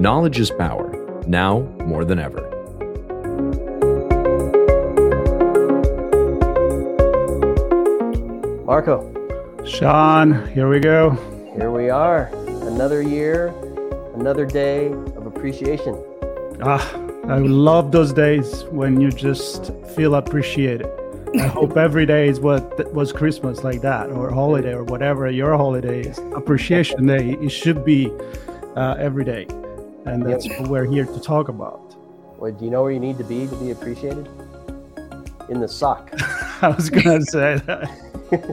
[0.00, 0.90] Knowledge is power,
[1.26, 2.40] now more than ever.
[8.64, 9.04] Marco.
[9.66, 11.10] Sean, here we go.
[11.54, 12.30] Here we are.
[12.62, 13.48] Another year,
[14.14, 16.02] another day of appreciation.
[16.62, 16.96] Ah,
[17.28, 20.88] I love those days when you just feel appreciated.
[21.38, 25.58] I hope every day is what was Christmas like that, or holiday, or whatever your
[25.58, 26.16] holiday is.
[26.34, 27.36] Appreciation Day.
[27.42, 28.10] It should be
[28.76, 29.46] uh, every day,
[30.06, 30.60] and that's yep.
[30.60, 31.94] what we're here to talk about.
[32.38, 34.28] Well, do you know where you need to be to be appreciated?
[35.48, 36.10] In the SOC.
[36.62, 37.90] I was gonna say that.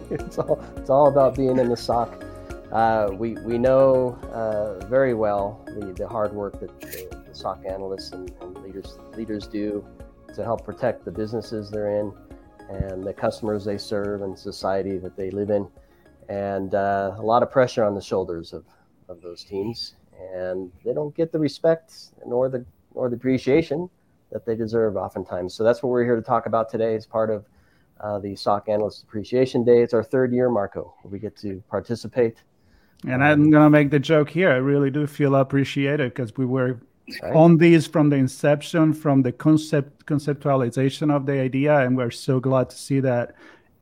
[0.09, 2.23] it's all it's all about being in the SOC.
[2.71, 7.63] Uh, we we know uh, very well the, the hard work that the, the SOC
[7.65, 9.85] analysts and, and, leaders leaders do
[10.33, 12.11] to help protect the businesses they're in
[12.69, 15.67] and the customers they serve and society that they live in,
[16.27, 18.65] and uh, a lot of pressure on the shoulders of,
[19.07, 19.95] of those teams,
[20.33, 21.93] and they don't get the respect
[22.25, 22.65] nor the
[22.95, 23.89] nor the appreciation
[24.31, 25.53] that they deserve oftentimes.
[25.53, 27.45] So that's what we're here to talk about today as part of
[28.01, 29.81] uh, the SOC Analyst Appreciation Day.
[29.81, 32.37] It's our third year, Marco, where we get to participate
[33.05, 34.51] and I'm gonna make the joke here.
[34.51, 36.79] I really do feel appreciated because we were
[37.21, 37.35] right.
[37.35, 42.39] on these from the inception, from the concept conceptualization of the idea, and we're so
[42.39, 43.35] glad to see that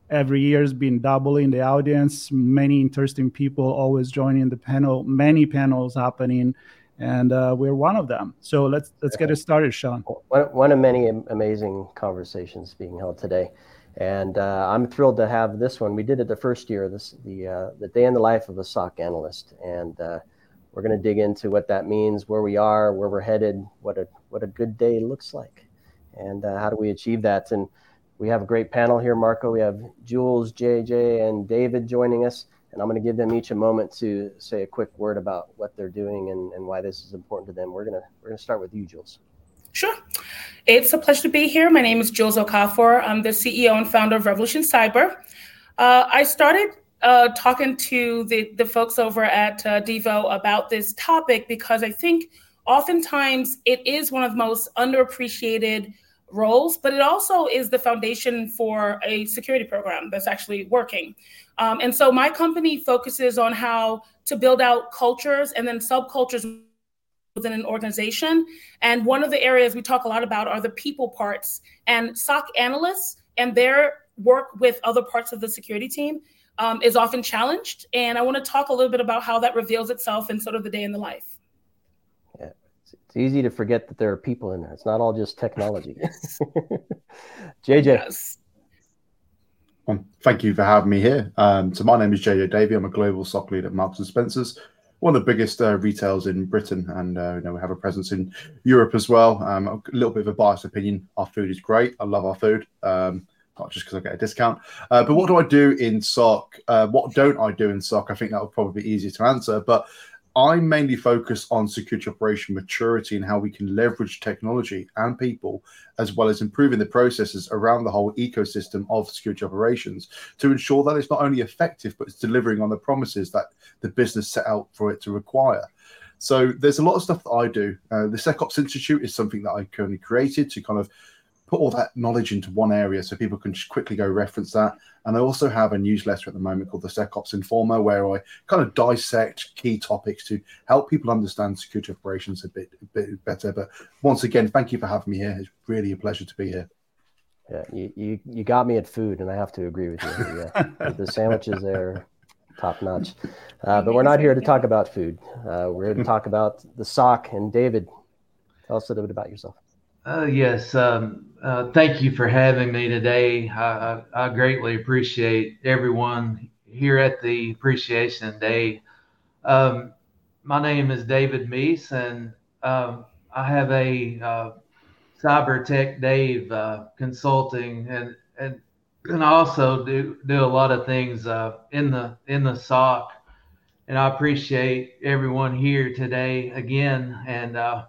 [0.10, 2.32] every year has been doubling the audience.
[2.32, 5.04] Many interesting people always joining the panel.
[5.04, 6.56] Many panels happening,
[7.00, 8.34] and uh, we're one of them.
[8.42, 10.02] So let's let's get it started, Sean.
[10.30, 13.52] One, of many amazing conversations being held today
[13.98, 15.96] and uh, I'm thrilled to have this one.
[15.96, 18.58] We did it the first year, this the uh, the day in the life of
[18.58, 20.20] a SOC analyst, and uh,
[20.74, 23.98] we're going to dig into what that means, where we are, where we're headed, what
[23.98, 25.66] a what a good day looks like,
[26.18, 27.52] and uh, how do we achieve that.
[27.52, 27.70] And
[28.18, 29.52] we have a great panel here, Marco.
[29.52, 33.52] We have Jules, JJ, and David joining us, and I'm going to give them each
[33.52, 37.04] a moment to say a quick word about what they're doing and, and why this
[37.04, 37.74] is important to them.
[37.74, 39.20] We're gonna we're gonna start with you, Jules.
[39.74, 39.96] Sure.
[40.68, 41.70] It's a pleasure to be here.
[41.70, 43.06] My name is Jules Okafor.
[43.06, 45.18] I'm the CEO and founder of Revolution Cyber.
[45.78, 46.70] Uh, I started
[47.02, 51.92] uh, talking to the, the folks over at uh, Devo about this topic because I
[51.92, 52.32] think
[52.66, 55.94] oftentimes it is one of the most underappreciated
[56.36, 61.16] roles, but it also is the foundation for a security program that's actually working.
[61.58, 66.62] Um, and so my company focuses on how to build out cultures and then subcultures
[67.36, 68.46] within an organization.
[68.82, 72.18] And one of the areas we talk a lot about are the people parts and
[72.18, 76.22] SOC analysts and their work with other parts of the security team
[76.58, 77.86] um, is often challenged.
[77.94, 80.56] And I want to talk a little bit about how that reveals itself in sort
[80.56, 81.35] of the day in the life.
[83.16, 84.74] Yeah, it's, easy to forget that there are people in there.
[84.74, 85.98] It's not all just technology.
[87.66, 87.86] JJ.
[87.86, 88.38] Yes.
[89.88, 91.32] Um, thank you for having me here.
[91.38, 92.74] Um, so my name is JJ Davey.
[92.74, 94.60] I'm a global SOC lead at Marks and Spencers
[95.00, 97.76] one of the biggest uh, retails in Britain, and uh, you know we have a
[97.76, 98.34] presence in
[98.64, 99.44] Europe as well.
[99.44, 101.08] Um, a little bit of a biased opinion.
[101.18, 101.96] Our food is great.
[102.00, 102.66] I love our food.
[102.82, 103.28] Um,
[103.60, 104.60] not just because I get a discount.
[104.92, 106.60] Uh, but what do I do in SOC?
[106.68, 108.12] Uh, what don't I do in SOC?
[108.12, 109.62] I think that would probably be easier to answer.
[109.62, 109.86] But
[110.36, 115.64] I mainly focus on security operation maturity and how we can leverage technology and people,
[115.98, 120.10] as well as improving the processes around the whole ecosystem of security operations
[120.40, 123.46] to ensure that it's not only effective, but it's delivering on the promises that
[123.80, 125.64] the business set out for it to require.
[126.18, 127.78] So there's a lot of stuff that I do.
[127.92, 130.90] Uh, the SecOps Institute is something that I currently created to kind of
[131.56, 134.76] put all that knowledge into one area so people can quickly go reference that.
[135.06, 138.20] And I also have a newsletter at the moment called the SecOps Informer, where I
[138.48, 143.24] kind of dissect key topics to help people understand security operations a bit, a bit
[143.24, 143.54] better.
[143.54, 143.70] But
[144.02, 145.38] once again, thank you for having me here.
[145.40, 146.70] It's really a pleasure to be here.
[147.50, 150.10] Yeah, you, you, you got me at food, and I have to agree with you.
[150.10, 152.06] Yeah, the sandwiches there,
[152.60, 153.14] top notch.
[153.64, 155.20] Uh, but we're not here to talk about food.
[155.48, 157.32] Uh, we're here to talk about the SOC.
[157.34, 157.88] And David,
[158.68, 159.56] tell us a little bit about yourself.
[160.06, 163.50] Uh, yes, um, uh, thank you for having me today.
[163.50, 168.84] I, I, I, greatly appreciate everyone here at the Appreciation Day.
[169.44, 169.94] Um,
[170.44, 173.06] my name is David Meece, and um,
[173.36, 174.52] I have a uh,
[175.24, 178.62] Cyber Tech Dave uh, consulting, and and
[179.06, 183.10] and I also do do a lot of things uh, in the in the SOC.
[183.88, 187.86] And I appreciate everyone here today again, and uh,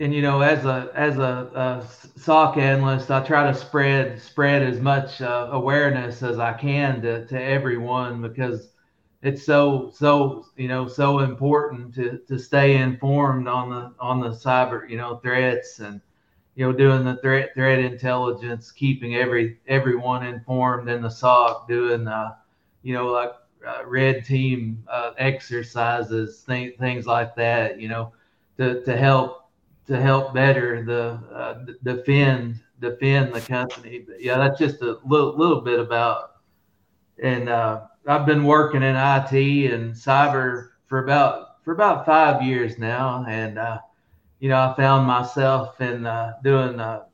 [0.00, 1.86] and you know, as a as a, a
[2.18, 7.26] SOC analyst, I try to spread spread as much uh, awareness as I can to,
[7.26, 8.70] to everyone because
[9.22, 14.30] it's so so you know so important to, to stay informed on the on the
[14.30, 16.00] cyber you know threats and
[16.56, 22.04] you know doing the threat threat intelligence, keeping every everyone informed in the SOC, doing
[22.04, 22.34] the
[22.82, 23.32] you know like
[23.66, 27.80] uh, red team uh, exercises, th- things like that.
[27.80, 28.12] You know,
[28.58, 29.43] to to help
[29.86, 34.04] to help better the uh, defend defend the company.
[34.06, 36.32] But yeah, that's just a little little bit about.
[37.22, 42.78] And uh, I've been working in IT and cyber for about for about five years
[42.78, 43.78] now, and uh,
[44.40, 47.04] you know I found myself in uh, doing uh,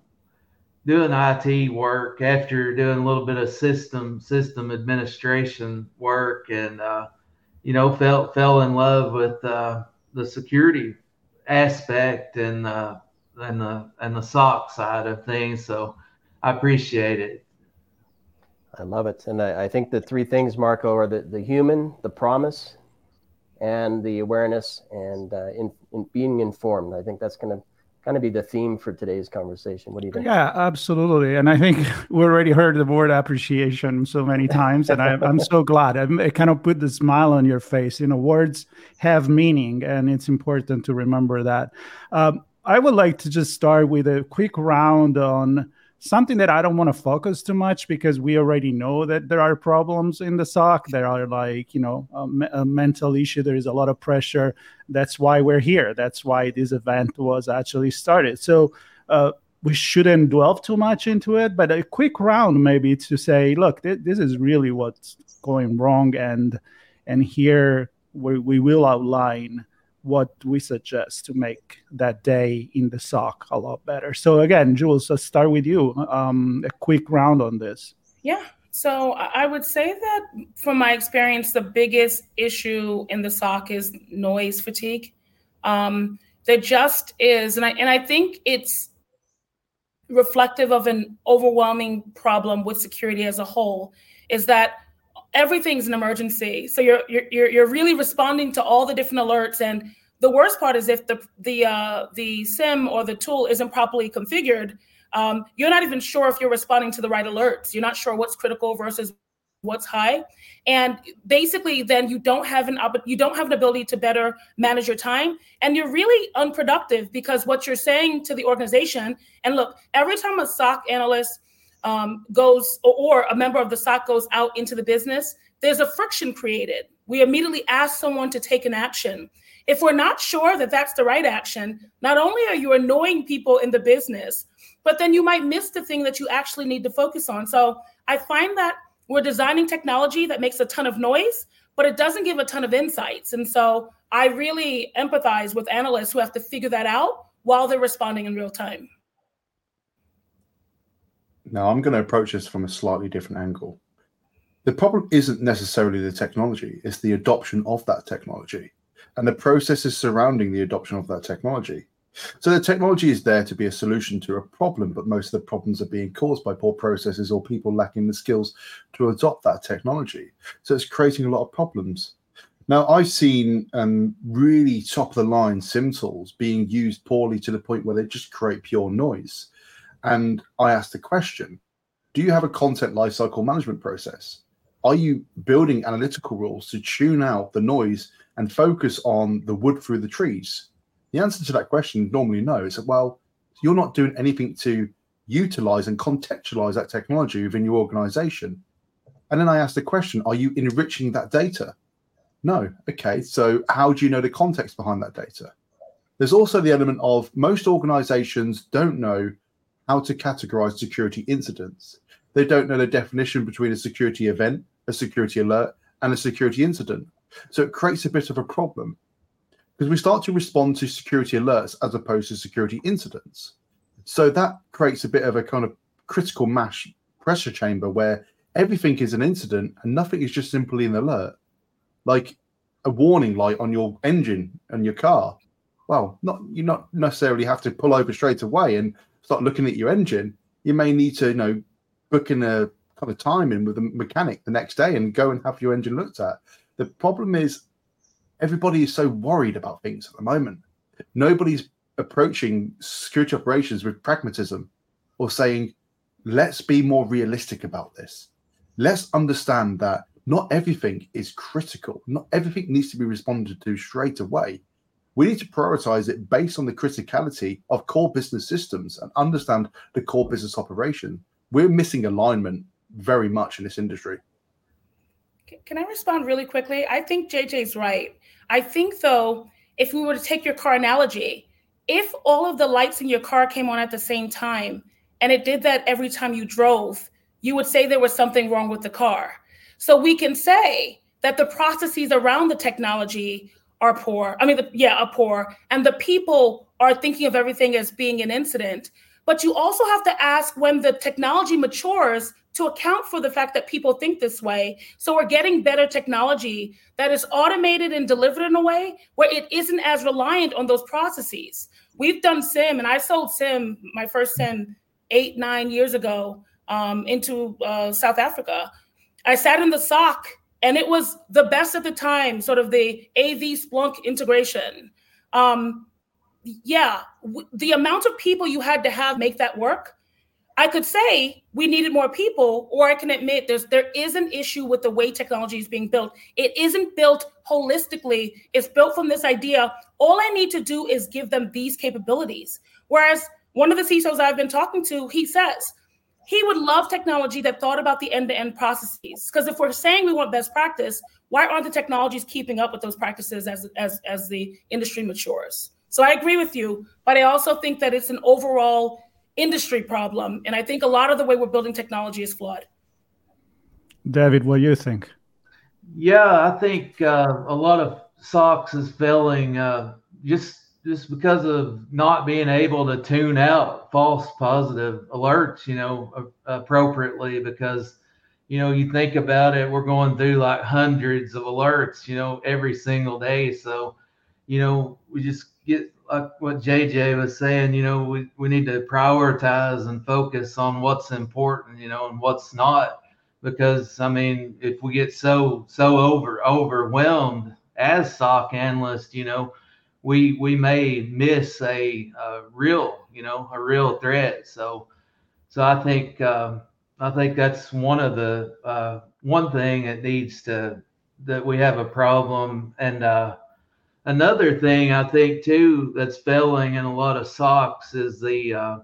[0.87, 7.09] doing IT work after doing a little bit of system system administration work, and uh,
[7.63, 10.95] you know fell fell in love with the security
[11.51, 13.01] aspect and the
[13.37, 15.65] and the and the SOC side of things.
[15.65, 15.97] So
[16.43, 17.45] I appreciate it.
[18.79, 21.93] I love it, and I, I think the three things, Marco, are the, the human,
[22.03, 22.77] the promise,
[23.61, 26.95] and the awareness, and uh, in, in being informed.
[26.95, 27.65] I think that's going to
[28.05, 29.93] kind of be the theme for today's conversation.
[29.93, 30.25] What do you think?
[30.25, 31.37] Yeah, absolutely.
[31.37, 35.39] And I think we already heard the word appreciation so many times, and I, am
[35.39, 35.97] so glad.
[35.97, 38.01] I, kind of put the smile on your face.
[38.01, 38.67] You know, words
[38.99, 41.73] have meaning, and it's important to remember that.
[42.13, 46.63] Um, I would like to just start with a quick round on something that I
[46.63, 50.37] don't want to focus too much because we already know that there are problems in
[50.37, 50.89] the SOC.
[50.89, 52.09] There are like, you know,
[52.53, 53.43] a, mental issue.
[53.43, 54.55] There is a lot of pressure.
[54.89, 55.95] That's why we're here.
[55.95, 58.39] That's why this event was actually started.
[58.39, 58.73] So,
[59.09, 59.33] uh,
[59.63, 63.83] we shouldn't dwell too much into it, but a quick round maybe to say, look,
[63.83, 66.59] th- this is really what's going wrong, and
[67.07, 69.67] and here we, we will outline
[70.03, 74.15] what we suggest to make that day in the SOC a lot better.
[74.15, 75.95] So again, Jules, let's start with you.
[76.09, 77.95] Um, a quick round on this.
[78.23, 78.45] Yeah.
[78.73, 80.21] So I would say that
[80.57, 85.13] from my experience, the biggest issue in the SOC is noise fatigue.
[85.65, 88.91] Um, there just is, and I and I think it's
[90.09, 93.93] reflective of an overwhelming problem with security as a whole.
[94.29, 94.75] Is that
[95.35, 96.67] everything's an emergency.
[96.69, 99.91] So you're you're you're really responding to all the different alerts, and
[100.21, 104.11] the worst part is if the the uh, the SIEM or the tool isn't properly
[104.11, 104.77] configured,
[105.13, 107.75] um, you're not even sure if you're responding to the right alerts.
[107.75, 109.13] You're not sure what's critical versus
[109.63, 110.23] what's high,
[110.67, 114.87] and basically, then you don't have an you don't have an ability to better manage
[114.87, 119.17] your time, and you're really unproductive because what you're saying to the organization.
[119.45, 121.41] And look, every time a SOC analyst
[121.85, 125.91] um, goes or a member of the SOC goes out into the business, there's a
[125.93, 126.87] friction created.
[127.07, 129.31] We immediately ask someone to take an action.
[129.67, 133.59] If we're not sure that that's the right action, not only are you annoying people
[133.59, 134.47] in the business,
[134.85, 137.47] but then you might miss the thing that you actually need to focus on.
[137.47, 138.77] So I find that
[139.09, 141.47] we're designing technology that makes a ton of noise,
[141.77, 143.33] but it doesn't give a ton of insights.
[143.33, 147.81] And so I really empathize with analysts who have to figure that out while they're
[147.81, 148.89] responding in real time.
[151.51, 153.81] Now, I'm going to approach this from a slightly different angle.
[154.65, 158.73] The problem isn't necessarily the technology, it's the adoption of that technology
[159.17, 161.87] and the processes surrounding the adoption of that technology.
[162.41, 165.41] So the technology is there to be a solution to a problem, but most of
[165.41, 168.55] the problems are being caused by poor processes or people lacking the skills
[168.95, 170.31] to adopt that technology.
[170.63, 172.15] So it's creating a lot of problems.
[172.67, 177.51] Now, I've seen um, really top of the line SIEM tools being used poorly to
[177.51, 179.49] the point where they just create pure noise.
[180.05, 181.61] And I asked the question
[182.15, 184.43] Do you have a content lifecycle management process?
[184.83, 189.83] Are you building analytical rules to tune out the noise and focus on the wood
[189.83, 190.69] through the trees?
[191.13, 192.65] The answer to that question normally no.
[192.65, 193.21] It's well,
[193.63, 194.89] you're not doing anything to
[195.27, 198.63] utilize and contextualize that technology within your organization.
[199.31, 201.75] And then I asked the question, are you enriching that data?
[202.43, 202.73] No.
[202.89, 203.21] Okay.
[203.21, 205.53] So how do you know the context behind that data?
[206.19, 209.33] There's also the element of most organizations don't know
[209.91, 211.99] how to categorize security incidents.
[212.35, 216.63] They don't know the definition between a security event, a security alert, and a security
[216.63, 217.09] incident.
[217.51, 218.97] So it creates a bit of a problem
[219.77, 223.55] because we start to respond to security alerts as opposed to security incidents.
[224.05, 225.75] So that creates a bit of a kind of
[226.07, 226.87] critical mass
[227.21, 231.35] pressure chamber where everything is an incident and nothing is just simply an alert.
[232.05, 232.37] Like
[232.85, 235.37] a warning light on your engine and your car.
[235.89, 239.77] Well, not you not necessarily have to pull over straight away and start looking at
[239.77, 241.63] your engine, you may need to, you know,
[242.11, 245.31] book in a kind of time in with a mechanic the next day and go
[245.31, 246.41] and have your engine looked at.
[246.77, 247.63] The problem is
[248.41, 250.59] everybody is so worried about things at the moment.
[251.15, 254.69] Nobody's approaching security operations with pragmatism
[255.19, 255.75] or saying,
[256.25, 258.29] let's be more realistic about this.
[258.77, 262.03] Let's understand that not everything is critical.
[262.07, 264.61] Not everything needs to be responded to straight away.
[265.21, 269.69] We need to prioritize it based on the criticality of core business systems and understand
[269.93, 271.23] the core business operation.
[271.53, 272.65] We're missing alignment
[272.97, 274.17] very much in this industry.
[275.67, 276.87] Can I respond really quickly?
[276.89, 278.17] I think JJ's right.
[278.49, 279.47] I think, though,
[279.77, 281.51] if we were to take your car analogy,
[281.87, 284.83] if all of the lights in your car came on at the same time
[285.21, 287.11] and it did that every time you drove,
[287.43, 289.35] you would say there was something wrong with the car.
[289.77, 294.37] So we can say that the processes around the technology are poor.
[294.41, 298.23] I mean, the, yeah, are poor, and the people are thinking of everything as being
[298.23, 298.91] an incident.
[299.27, 303.55] But you also have to ask when the technology matures to account for the fact
[303.55, 304.79] that people think this way.
[304.99, 309.47] So we're getting better technology that is automated and delivered in a way where it
[309.53, 311.69] isn't as reliant on those processes.
[311.97, 314.77] We've done SIEM, and I sold SIEM, my first SIEM,
[315.11, 318.73] eight, nine years ago um, into uh, South Africa.
[319.27, 320.27] I sat in the SOC,
[320.63, 324.91] and it was the best at the time, sort of the AV Splunk integration.
[325.33, 325.87] Um,
[326.43, 329.97] yeah, w- the amount of people you had to have make that work
[330.61, 334.31] I could say we needed more people, or I can admit there's there is an
[334.31, 336.15] issue with the way technology is being built.
[336.37, 338.35] It isn't built holistically.
[338.53, 339.73] It's built from this idea.
[339.97, 342.61] All I need to do is give them these capabilities.
[342.89, 343.25] Whereas
[343.55, 345.73] one of the CISOs I've been talking to, he says
[346.31, 349.29] he would love technology that thought about the end-to-end processes.
[349.29, 352.83] Because if we're saying we want best practice, why aren't the technologies keeping up with
[352.83, 355.73] those practices as as as the industry matures?
[355.89, 359.03] So I agree with you, but I also think that it's an overall
[359.35, 360.41] industry problem.
[360.47, 362.65] And I think a lot of the way we're building technology is flawed.
[364.09, 365.11] David, what do you think?
[365.97, 369.95] Yeah, I think uh, a lot of SOCs is failing uh,
[370.25, 376.33] just just because of not being able to tune out false positive alerts, you know,
[376.47, 377.41] appropriately.
[377.41, 377.97] Because
[378.51, 382.41] you know, you think about it, we're going through like hundreds of alerts, you know,
[382.45, 383.53] every single day.
[383.53, 383.95] So,
[384.49, 388.67] you know, we just get like what JJ was saying, you know, we, we need
[388.67, 393.03] to prioritize and focus on what's important, you know, and what's not.
[393.41, 399.55] Because I mean, if we get so so over overwhelmed as SOC analysts, you know,
[400.03, 404.47] we we may miss a, a real, you know, a real threat.
[404.47, 404.89] So
[405.49, 406.63] so I think um,
[406.99, 410.83] I think that's one of the uh, one thing that needs to
[411.25, 413.37] that we have a problem and uh,
[414.07, 418.79] another thing I think too that's failing in a lot of SOCs is the uh,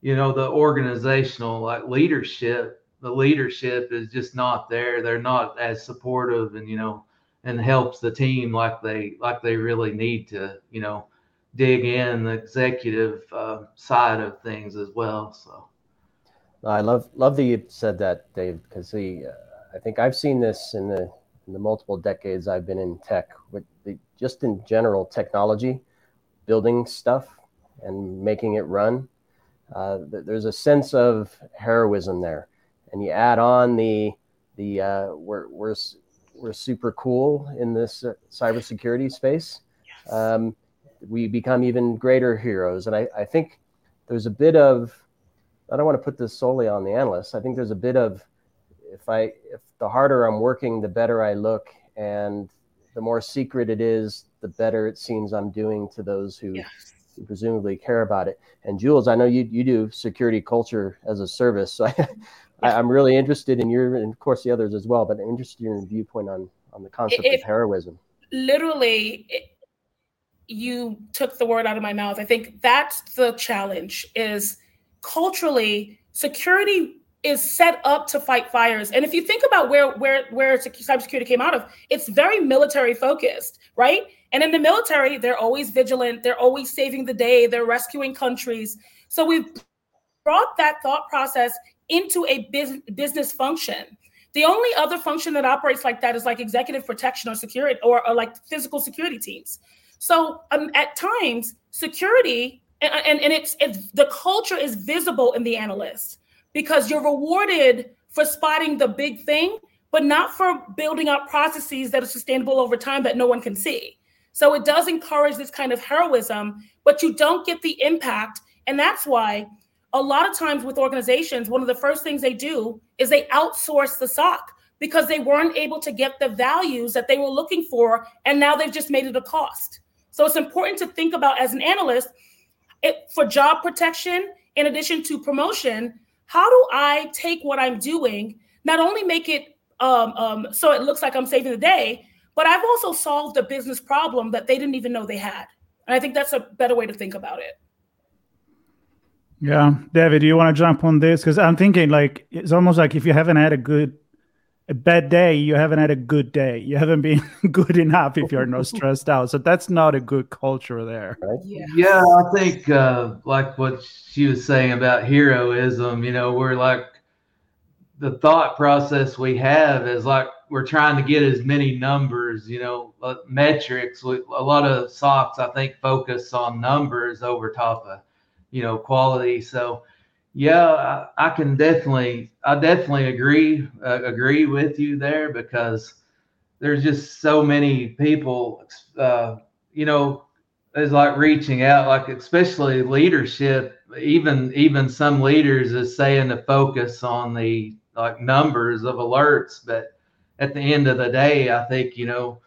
[0.00, 2.82] you know the organizational like leadership.
[3.02, 5.02] The leadership is just not there.
[5.02, 7.04] They're not as supportive and you know
[7.46, 11.06] and helps the team like they like they really need to you know
[11.54, 15.32] dig in the executive uh, side of things as well.
[15.32, 15.68] So.
[16.64, 20.40] I love love that you said that, Dave, because the uh, I think I've seen
[20.40, 21.10] this in the
[21.46, 25.80] in the multiple decades I've been in tech with the just in general technology,
[26.46, 27.28] building stuff
[27.82, 29.08] and making it run.
[29.74, 32.48] Uh, there's a sense of heroism there,
[32.90, 34.10] and you add on the
[34.56, 35.76] the uh, we're we're
[36.38, 39.60] we're super cool in this uh, cybersecurity space.
[40.10, 40.54] Um,
[41.08, 43.60] we become even greater heroes, and I, I think
[44.08, 44.92] there's a bit of
[45.70, 47.34] I don't want to put this solely on the analysts.
[47.34, 48.22] I think there's a bit of
[48.92, 52.48] if I if the harder I'm working, the better I look, and
[52.94, 56.94] the more secret it is, the better it seems I'm doing to those who, yes.
[57.24, 58.40] Presumably care about it.
[58.64, 62.08] And Jules, I know you you do security culture as a service, so I,
[62.62, 65.28] I, am really interested in your, and of course the others as well, but I'm
[65.28, 67.98] interested in your viewpoint on on the concept of heroism.
[68.32, 69.56] Literally, it,
[70.48, 72.18] you took the word out of my mouth.
[72.18, 74.06] I think that's the challenge.
[74.14, 74.58] Is
[75.02, 78.90] culturally security is set up to fight fires.
[78.92, 82.94] And if you think about where where where cybersecurity came out of, it's very military
[82.94, 84.04] focused, right?
[84.32, 88.76] And in the military, they're always vigilant, they're always saving the day, they're rescuing countries.
[89.08, 89.46] So we've
[90.24, 91.52] brought that thought process
[91.88, 93.96] into a business business function.
[94.32, 98.06] The only other function that operates like that is like executive protection or security or,
[98.06, 99.60] or like physical security teams.
[99.98, 105.42] So um, at times, security and, and, and it's, it's the culture is visible in
[105.42, 106.18] the analyst
[106.52, 109.58] because you're rewarded for spotting the big thing,
[109.90, 113.54] but not for building up processes that are sustainable over time that no one can
[113.54, 113.98] see.
[114.36, 118.42] So it does encourage this kind of heroism, but you don't get the impact.
[118.66, 119.46] And that's why
[119.94, 123.22] a lot of times with organizations, one of the first things they do is they
[123.28, 127.64] outsource the SOC because they weren't able to get the values that they were looking
[127.64, 128.06] for.
[128.26, 129.80] And now they've just made it a cost.
[130.10, 132.08] So it's important to think about as an analyst
[132.82, 138.38] it, for job protection, in addition to promotion, how do I take what I'm doing,
[138.66, 142.46] not only make it um, um, so it looks like I'm saving the day, but
[142.46, 145.46] I've also solved a business problem that they didn't even know they had.
[145.88, 147.58] And I think that's a better way to think about it.
[149.40, 151.22] Yeah, David, do you want to jump on this?
[151.22, 153.98] Because I'm thinking like it's almost like if you haven't had a good,
[154.68, 156.58] a bad day, you haven't had a good day.
[156.58, 159.30] You haven't been good enough if you're not stressed out.
[159.30, 161.18] So that's not a good culture there.
[161.22, 161.38] Right?
[161.44, 162.02] Yeah, yeah.
[162.04, 166.02] I think uh, like what she was saying about heroism.
[166.02, 166.86] You know, we're like
[167.98, 172.60] the thought process we have is like we're trying to get as many numbers, you
[172.60, 174.02] know, uh, metrics.
[174.02, 178.00] A lot of SOCs, I think, focus on numbers over top of
[178.50, 179.40] you know quality.
[179.40, 179.82] So
[180.34, 185.94] yeah, I, I can definitely I definitely agree uh, agree with you there because
[186.60, 188.64] there's just so many people
[188.98, 189.36] uh,
[189.72, 190.24] you know
[190.74, 197.02] is like reaching out like especially leadership even even some leaders is saying to focus
[197.02, 199.95] on the like numbers of alerts but
[200.38, 202.40] at the end of the day i think you know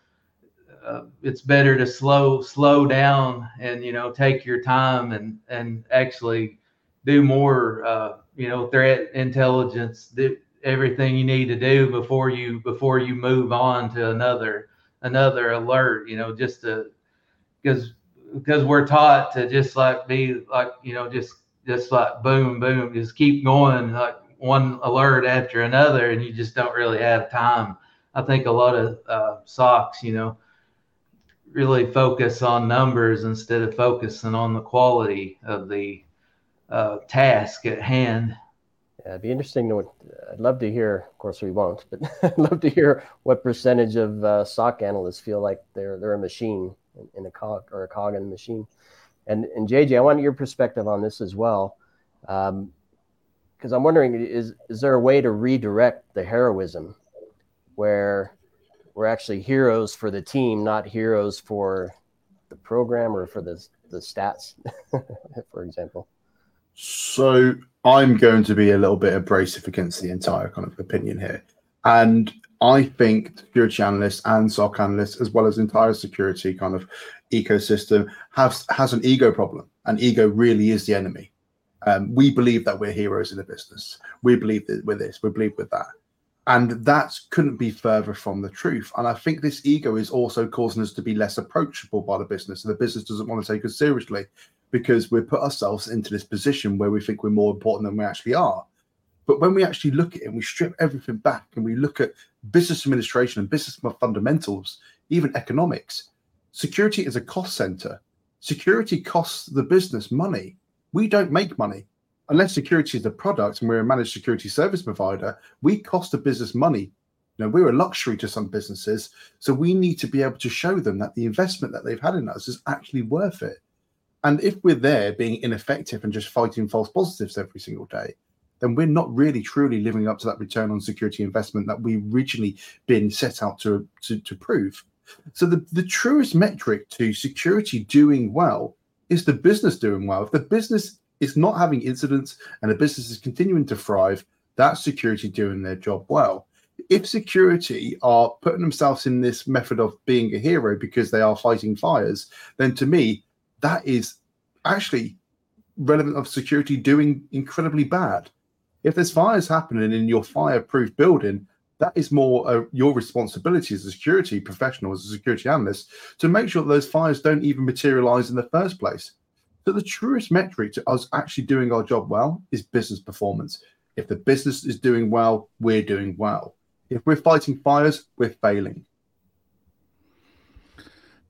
[0.86, 5.84] uh, it's better to slow slow down and you know take your time and and
[5.92, 6.58] actually
[7.06, 12.60] do more uh, you know threat intelligence do everything you need to do before you
[12.62, 14.70] before you move on to another
[15.02, 16.86] another alert you know just to
[17.62, 17.94] because
[18.34, 22.94] because we're taught to just like be like you know just just like boom boom
[22.94, 27.78] just keep going like one alert after another and you just don't really have time
[28.16, 30.38] i think a lot of uh, SOCs you know
[31.52, 36.04] really focus on numbers instead of focusing on the quality of the
[36.70, 38.36] uh, task at hand.
[39.04, 39.90] Yeah, it'd be interesting to.
[40.32, 41.08] I'd love to hear.
[41.10, 44.46] Of course, we won't, but I'd love to hear what percentage of uh,
[44.82, 46.76] analysts feel like they're they're a machine
[47.16, 48.68] in a cog or a cog in a machine.
[49.28, 51.78] And and JJ, I want your perspective on this as well,
[53.60, 56.96] because I'm wondering is is there a way to redirect the heroism,
[57.76, 58.38] where
[58.96, 61.94] we're actually heroes for the team, not heroes for
[62.48, 64.56] the program or for the the stats,
[65.52, 66.08] for example.
[66.74, 71.20] So I'm going to be a little bit abrasive against the entire kind of opinion
[71.20, 71.44] here,
[71.84, 76.88] and I think security analysts and SOC analysts, as well as entire security kind of
[77.34, 81.32] ecosystem, have has an ego problem, and ego really is the enemy.
[81.86, 84.00] Um, we believe that we're heroes in the business.
[84.22, 85.24] We believe that we're this.
[85.24, 85.88] We believe with that.
[86.48, 88.92] And that couldn't be further from the truth.
[88.98, 92.26] And I think this ego is also causing us to be less approachable by the
[92.26, 92.66] business.
[92.66, 94.26] And the business doesn't want to take us seriously
[94.72, 98.04] because we've put ourselves into this position where we think we're more important than we
[98.04, 98.66] actually are.
[99.26, 102.02] But when we actually look at it and we strip everything back and we look
[102.02, 102.14] at
[102.50, 106.10] business administration and business fundamentals, even economics,
[106.52, 108.02] security is a cost center.
[108.40, 110.58] Security costs the business money.
[110.94, 111.86] We don't make money
[112.30, 116.18] unless security is a product and we're a managed security service provider, we cost a
[116.18, 116.92] business money.
[117.38, 120.50] You know, we're a luxury to some businesses, so we need to be able to
[120.50, 123.58] show them that the investment that they've had in us is actually worth it.
[124.24, 128.14] And if we're there being ineffective and just fighting false positives every single day,
[128.60, 132.04] then we're not really truly living up to that return on security investment that we
[132.12, 134.84] originally been set out to, to, to prove.
[135.32, 138.76] So the, the truest metric to security doing well
[139.10, 140.24] is the business doing well.
[140.24, 144.84] If the business is not having incidents and the business is continuing to thrive, that's
[144.84, 146.48] security doing their job well.
[146.90, 151.36] If security are putting themselves in this method of being a hero because they are
[151.36, 153.24] fighting fires, then to me,
[153.62, 154.16] that is
[154.66, 155.18] actually
[155.78, 158.30] relevant of security doing incredibly bad.
[158.84, 161.46] If there's fires happening in your fireproof building,
[161.80, 165.90] that is more uh, your responsibility as a security professional, as a security analyst,
[166.20, 169.14] to make sure that those fires don't even materialize in the first place.
[169.66, 173.64] So the truest metric to us actually doing our job well is business performance.
[173.96, 176.56] If the business is doing well, we're doing well.
[176.90, 178.86] If we're fighting fires, we're failing.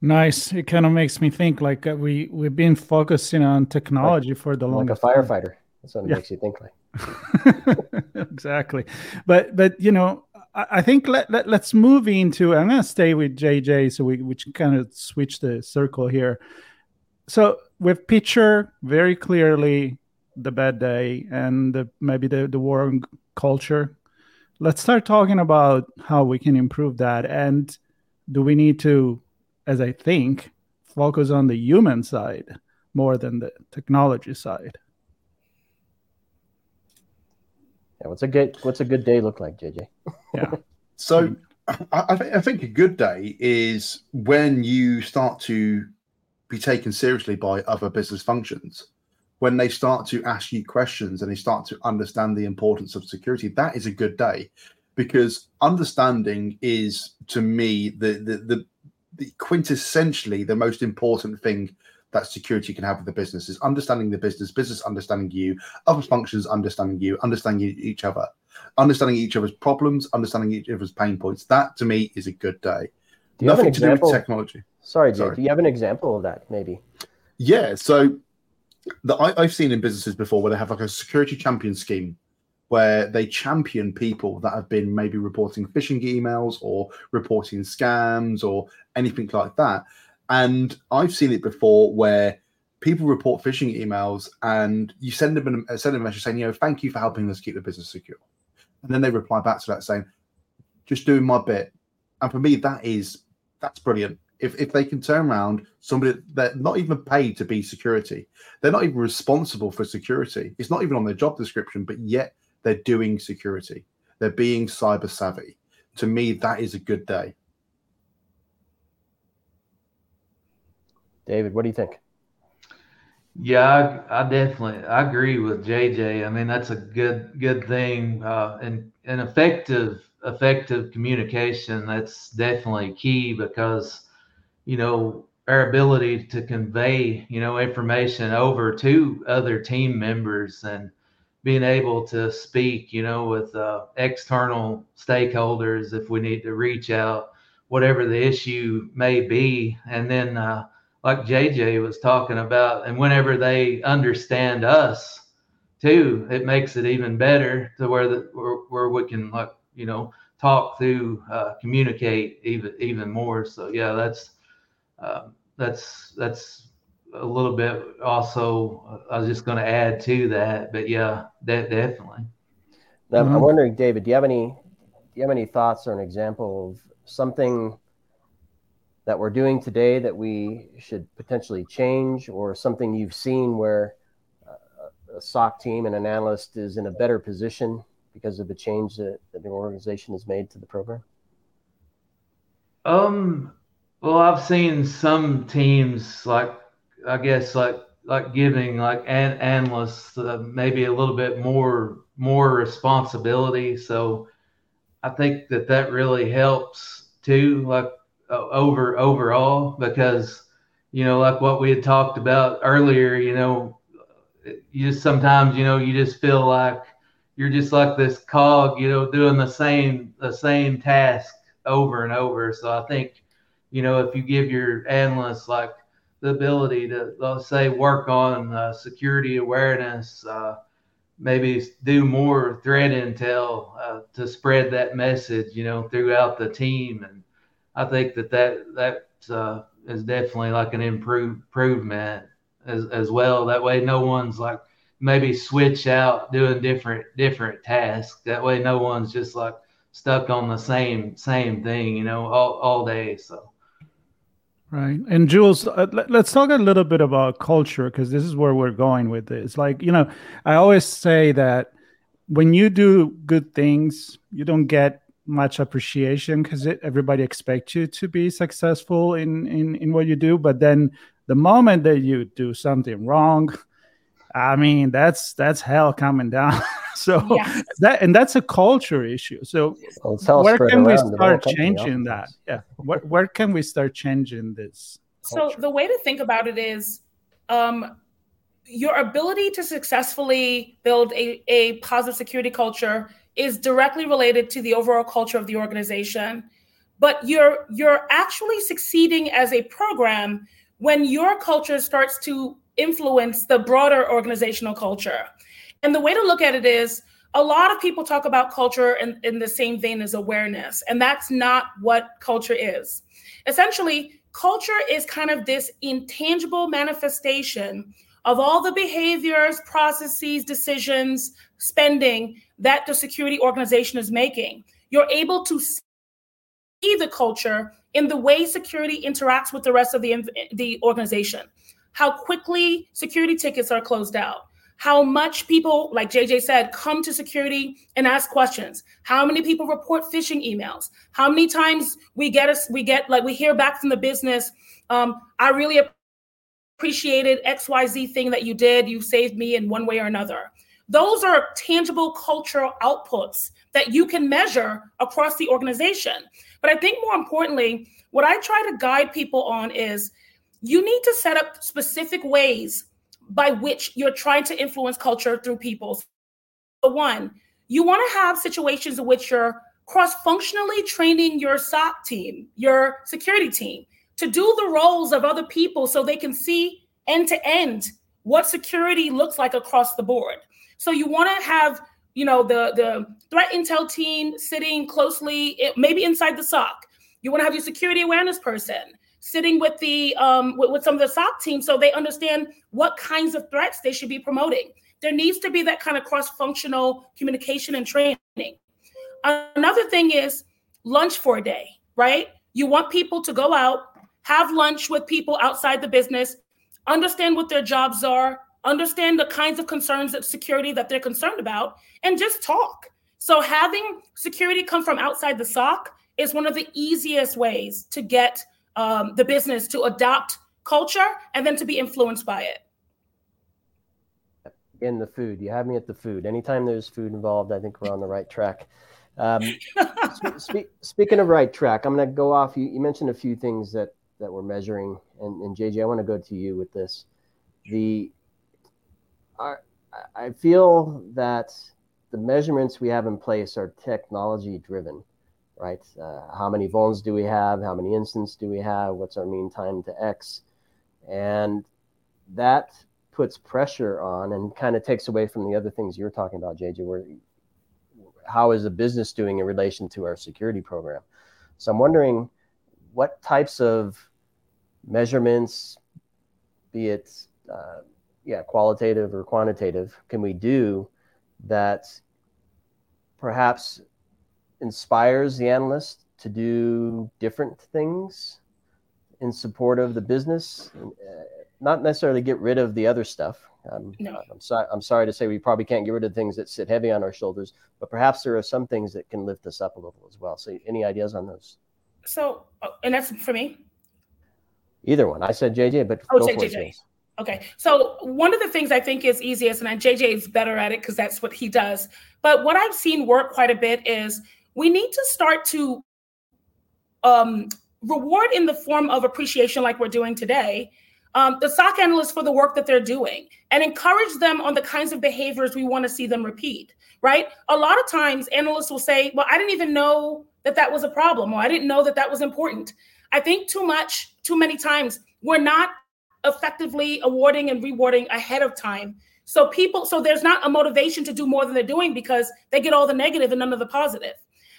[0.01, 0.53] Nice.
[0.53, 4.37] It kind of makes me think like uh, we we've been focusing on technology like,
[4.37, 5.03] for the longest.
[5.03, 5.55] Like a firefighter.
[5.81, 6.15] That's what it yeah.
[6.15, 6.71] makes you think like.
[8.15, 8.85] exactly,
[9.25, 10.25] but but you know
[10.69, 12.55] I, think let, let let's move into.
[12.55, 16.39] I'm gonna stay with JJ, so we which kind of switch the circle here.
[17.27, 19.97] So with picture very clearly
[20.35, 22.93] the bad day and the, maybe the, the war
[23.35, 23.97] culture
[24.59, 27.77] let's start talking about how we can improve that and
[28.31, 29.21] do we need to
[29.67, 30.51] as i think
[30.83, 32.45] focus on the human side
[32.93, 34.77] more than the technology side
[38.01, 39.87] yeah what's a good what's a good day look like jj
[40.33, 40.51] yeah.
[41.01, 41.33] So
[41.93, 45.85] I, th- I think a good day is when you start to
[46.49, 48.87] be taken seriously by other business functions.
[49.39, 53.05] when they start to ask you questions and they start to understand the importance of
[53.05, 54.49] security, that is a good day.
[54.95, 58.65] Because understanding is to me the the the,
[59.15, 61.75] the quintessentially the most important thing
[62.11, 66.01] that security can have with the business is understanding the business, business understanding you, other
[66.01, 68.25] functions understanding you, understanding each other,
[68.77, 71.45] understanding each other's problems, understanding each other's pain points.
[71.45, 72.89] That to me is a good day.
[73.41, 74.63] Nothing have to do with technology.
[74.81, 75.35] Sorry, Sorry.
[75.35, 76.81] Do you have an example of that, maybe?
[77.37, 77.75] Yeah.
[77.75, 78.17] So
[79.03, 82.17] that I, I've seen in businesses before where they have like a security champion scheme
[82.69, 88.67] where they champion people that have been maybe reporting phishing emails or reporting scams or
[88.95, 89.83] anything like that.
[90.29, 92.39] And I've seen it before where
[92.81, 96.37] people report phishing emails and you send them a, uh, send them a message saying,
[96.37, 98.17] you know, thank you for helping us keep the business secure.
[98.83, 100.05] And then they reply back to that saying,
[100.85, 101.73] just doing my bit.
[102.21, 103.23] And for me, that is
[103.59, 104.17] that's brilliant.
[104.39, 108.27] If if they can turn around somebody they're not even paid to be security,
[108.61, 110.55] they're not even responsible for security.
[110.57, 113.85] It's not even on their job description, but yet they're doing security.
[114.19, 115.57] They're being cyber savvy.
[115.97, 117.35] To me, that is a good day.
[121.29, 121.99] David, what do you think?
[123.39, 126.25] Yeah, I, I, definitely I agree with JJ.
[126.25, 131.85] I mean, that's a good good thing, uh, and and effective effective communication.
[131.85, 134.07] That's definitely key because
[134.65, 140.89] you know our ability to convey you know information over to other team members and
[141.43, 146.89] being able to speak you know with uh, external stakeholders if we need to reach
[146.89, 147.29] out
[147.67, 150.65] whatever the issue may be and then uh,
[151.03, 155.27] like JJ was talking about, and whenever they understand us
[155.81, 159.85] too, it makes it even better to where the where, where we can like you
[159.85, 163.45] know talk through, uh, communicate even even more.
[163.45, 164.31] So yeah, that's
[164.99, 166.67] uh, that's that's
[167.13, 167.81] a little bit.
[168.03, 172.25] Also, I was just going to add to that, but yeah, de- definitely.
[173.09, 173.35] Now, mm-hmm.
[173.35, 176.69] I'm wondering, David, do you have any do you have any thoughts or an example
[176.69, 177.77] of something
[179.09, 183.95] that we're doing today that we should potentially change, or something you've seen where
[185.17, 188.97] a SOC team and an analyst is in a better position because of the change
[188.97, 191.03] that, that the organization has made to the program?
[192.85, 193.51] Um,
[193.99, 196.51] well, I've seen some teams like
[197.07, 202.53] I guess like like giving like an analysts uh, maybe a little bit more more
[202.53, 203.75] responsibility.
[203.75, 204.27] So
[205.01, 207.65] I think that that really helps too.
[207.65, 207.89] Like
[208.29, 210.43] over overall because
[210.91, 213.77] you know like what we had talked about earlier you know
[214.71, 216.81] you just sometimes you know you just feel like
[217.35, 221.33] you're just like this cog you know doing the same the same task
[221.65, 222.53] over and over.
[222.53, 223.23] So i think
[223.71, 225.71] you know if you give your analysts like
[226.21, 230.55] the ability to let's say work on uh, security awareness uh,
[231.19, 237.05] maybe do more threat intel uh, to spread that message you know throughout the team
[237.07, 237.18] and
[237.79, 242.25] I think that that that uh, is definitely like an improve, improvement
[242.65, 243.45] as as well.
[243.45, 244.59] That way, no one's like
[244.99, 248.19] maybe switch out doing different different tasks.
[248.25, 249.55] That way, no one's just like
[249.93, 253.15] stuck on the same same thing, you know, all all day.
[253.15, 253.49] So.
[254.71, 254.99] Right.
[255.09, 258.53] And Jules, uh, let, us talk a little bit about culture because this is where
[258.53, 259.57] we're going with this.
[259.57, 260.07] Like, you know,
[260.45, 261.71] I always say that
[262.27, 268.07] when you do good things, you don't get much appreciation because everybody expects you to
[268.07, 270.37] be successful in, in in what you do.
[270.37, 270.91] But then
[271.27, 273.49] the moment that you do something wrong
[274.35, 276.61] i mean that's that's hell coming down.
[276.95, 277.63] So yes.
[277.79, 279.41] that and that's a culture issue.
[279.45, 282.27] So well, where can we start changing that?
[282.45, 282.61] Yeah.
[282.75, 285.55] Where, where can we start changing this culture?
[285.55, 286.99] so the way to think about it is
[287.47, 287.95] um,
[288.65, 294.73] your ability to successfully build a, a positive security culture is directly related to the
[294.73, 296.43] overall culture of the organization.
[296.99, 303.59] But you're you're actually succeeding as a program when your culture starts to influence the
[303.59, 305.25] broader organizational culture.
[305.83, 307.01] And the way to look at it is
[307.33, 311.01] a lot of people talk about culture in, in the same vein as awareness and
[311.01, 313.03] that's not what culture is.
[313.45, 317.93] Essentially culture is kind of this intangible manifestation
[318.25, 324.63] of all the behaviors processes decisions spending that the security organization is making.
[324.89, 330.01] You're able to see the culture in the way security interacts with the rest of
[330.01, 331.41] the, the organization.
[331.93, 334.49] How quickly security tickets are closed out.
[334.77, 338.83] How much people, like JJ said, come to security and ask questions.
[339.03, 340.89] How many people report phishing emails?
[341.11, 344.51] How many times we get us, we get like we hear back from the business.
[344.89, 345.81] Um, I really
[346.77, 348.87] appreciated XYZ thing that you did.
[348.87, 350.49] You saved me in one way or another.
[350.89, 356.23] Those are tangible cultural outputs that you can measure across the organization.
[356.61, 360.11] But I think more importantly, what I try to guide people on is
[360.61, 362.85] you need to set up specific ways
[363.29, 366.01] by which you're trying to influence culture through people.
[366.83, 367.31] So one,
[367.67, 373.49] you want to have situations in which you're cross-functionally training your SOC team, your security
[373.49, 373.85] team,
[374.17, 377.89] to do the roles of other people so they can see end to end
[378.23, 380.35] what security looks like across the board.
[380.79, 381.81] So you want to have,
[382.15, 386.87] you know, the the threat intel team sitting closely, maybe inside the SOC.
[387.21, 390.95] You want to have your security awareness person sitting with the um, with, with some
[390.95, 394.71] of the SOC team so they understand what kinds of threats they should be promoting.
[395.01, 398.17] There needs to be that kind of cross-functional communication and training.
[399.25, 400.45] Another thing is
[400.85, 402.27] lunch for a day, right?
[402.53, 403.79] You want people to go out,
[404.21, 406.37] have lunch with people outside the business,
[406.87, 411.39] understand what their jobs are, understand the kinds of concerns of security that they're concerned
[411.39, 412.87] about, and just talk.
[413.17, 418.01] So having security come from outside the SOC is one of the easiest ways to
[418.01, 418.43] get
[418.75, 422.59] um, the business to adopt culture and then to be influenced by it.
[424.81, 426.25] In the food, you have me at the food.
[426.25, 428.67] Anytime there's food involved, I think we're on the right track.
[429.17, 429.41] Um,
[430.37, 432.55] spe- speaking of right track, I'm going to go off.
[432.55, 433.89] You, you, mentioned a few things that
[434.21, 437.05] that we're measuring, and, and JJ, I want to go to you with this.
[437.65, 438.09] The
[439.39, 439.55] I,
[440.15, 441.51] I feel that
[442.11, 445.03] the measurements we have in place are technology driven,
[445.57, 445.79] right?
[446.01, 447.61] Uh, how many vulns do we have?
[447.61, 448.95] How many instances do we have?
[448.95, 450.41] What's our mean time to X?
[451.09, 451.65] And
[452.35, 452.71] that
[453.11, 456.57] puts pressure on and kind of takes away from the other things you're talking about,
[456.57, 457.03] JJ, where
[458.25, 461.01] how is the business doing in relation to our security program?
[461.57, 462.29] So I'm wondering
[462.93, 463.97] what types of
[464.87, 465.77] measurements,
[466.71, 467.09] be it
[467.51, 467.81] uh,
[468.29, 470.87] yeah qualitative or quantitative, can we do
[471.45, 471.85] that
[473.19, 473.81] perhaps
[474.61, 478.39] inspires the analyst to do different things
[479.21, 480.89] in support of the business, uh,
[481.59, 484.21] not necessarily get rid of the other stuff, um, no.
[484.31, 484.67] I'm sorry.
[484.71, 487.03] I'm sorry to say we probably can't get rid of things that sit heavy on
[487.03, 490.07] our shoulders, but perhaps there are some things that can lift us up a little
[490.07, 490.37] as well.
[490.37, 491.57] So, any ideas on those?
[492.05, 493.57] So, uh, and that's for me.
[494.85, 495.21] Either one.
[495.23, 496.73] I said JJ, but oh, say JJ.
[497.19, 497.45] Okay.
[497.57, 500.81] So one of the things I think is easiest, and JJ is better at it
[500.81, 501.89] because that's what he does.
[502.21, 504.21] But what I've seen work quite a bit is
[504.55, 505.83] we need to start to
[507.03, 507.49] um,
[507.81, 510.71] reward in the form of appreciation, like we're doing today,
[511.15, 514.61] um, the SOC analysts for the work that they're doing and encourage them on the
[514.61, 517.27] kinds of behaviors we want to see them repeat, right?
[517.47, 520.83] A lot of times analysts will say, well, I didn't even know that that was
[520.83, 522.73] a problem or I didn't know that that was important.
[523.11, 525.69] I think too much, too many times, we're not
[526.25, 528.95] effectively awarding and rewarding ahead of time.
[529.25, 532.59] So people, so there's not a motivation to do more than they're doing because they
[532.59, 534.15] get all the negative and none of the positive.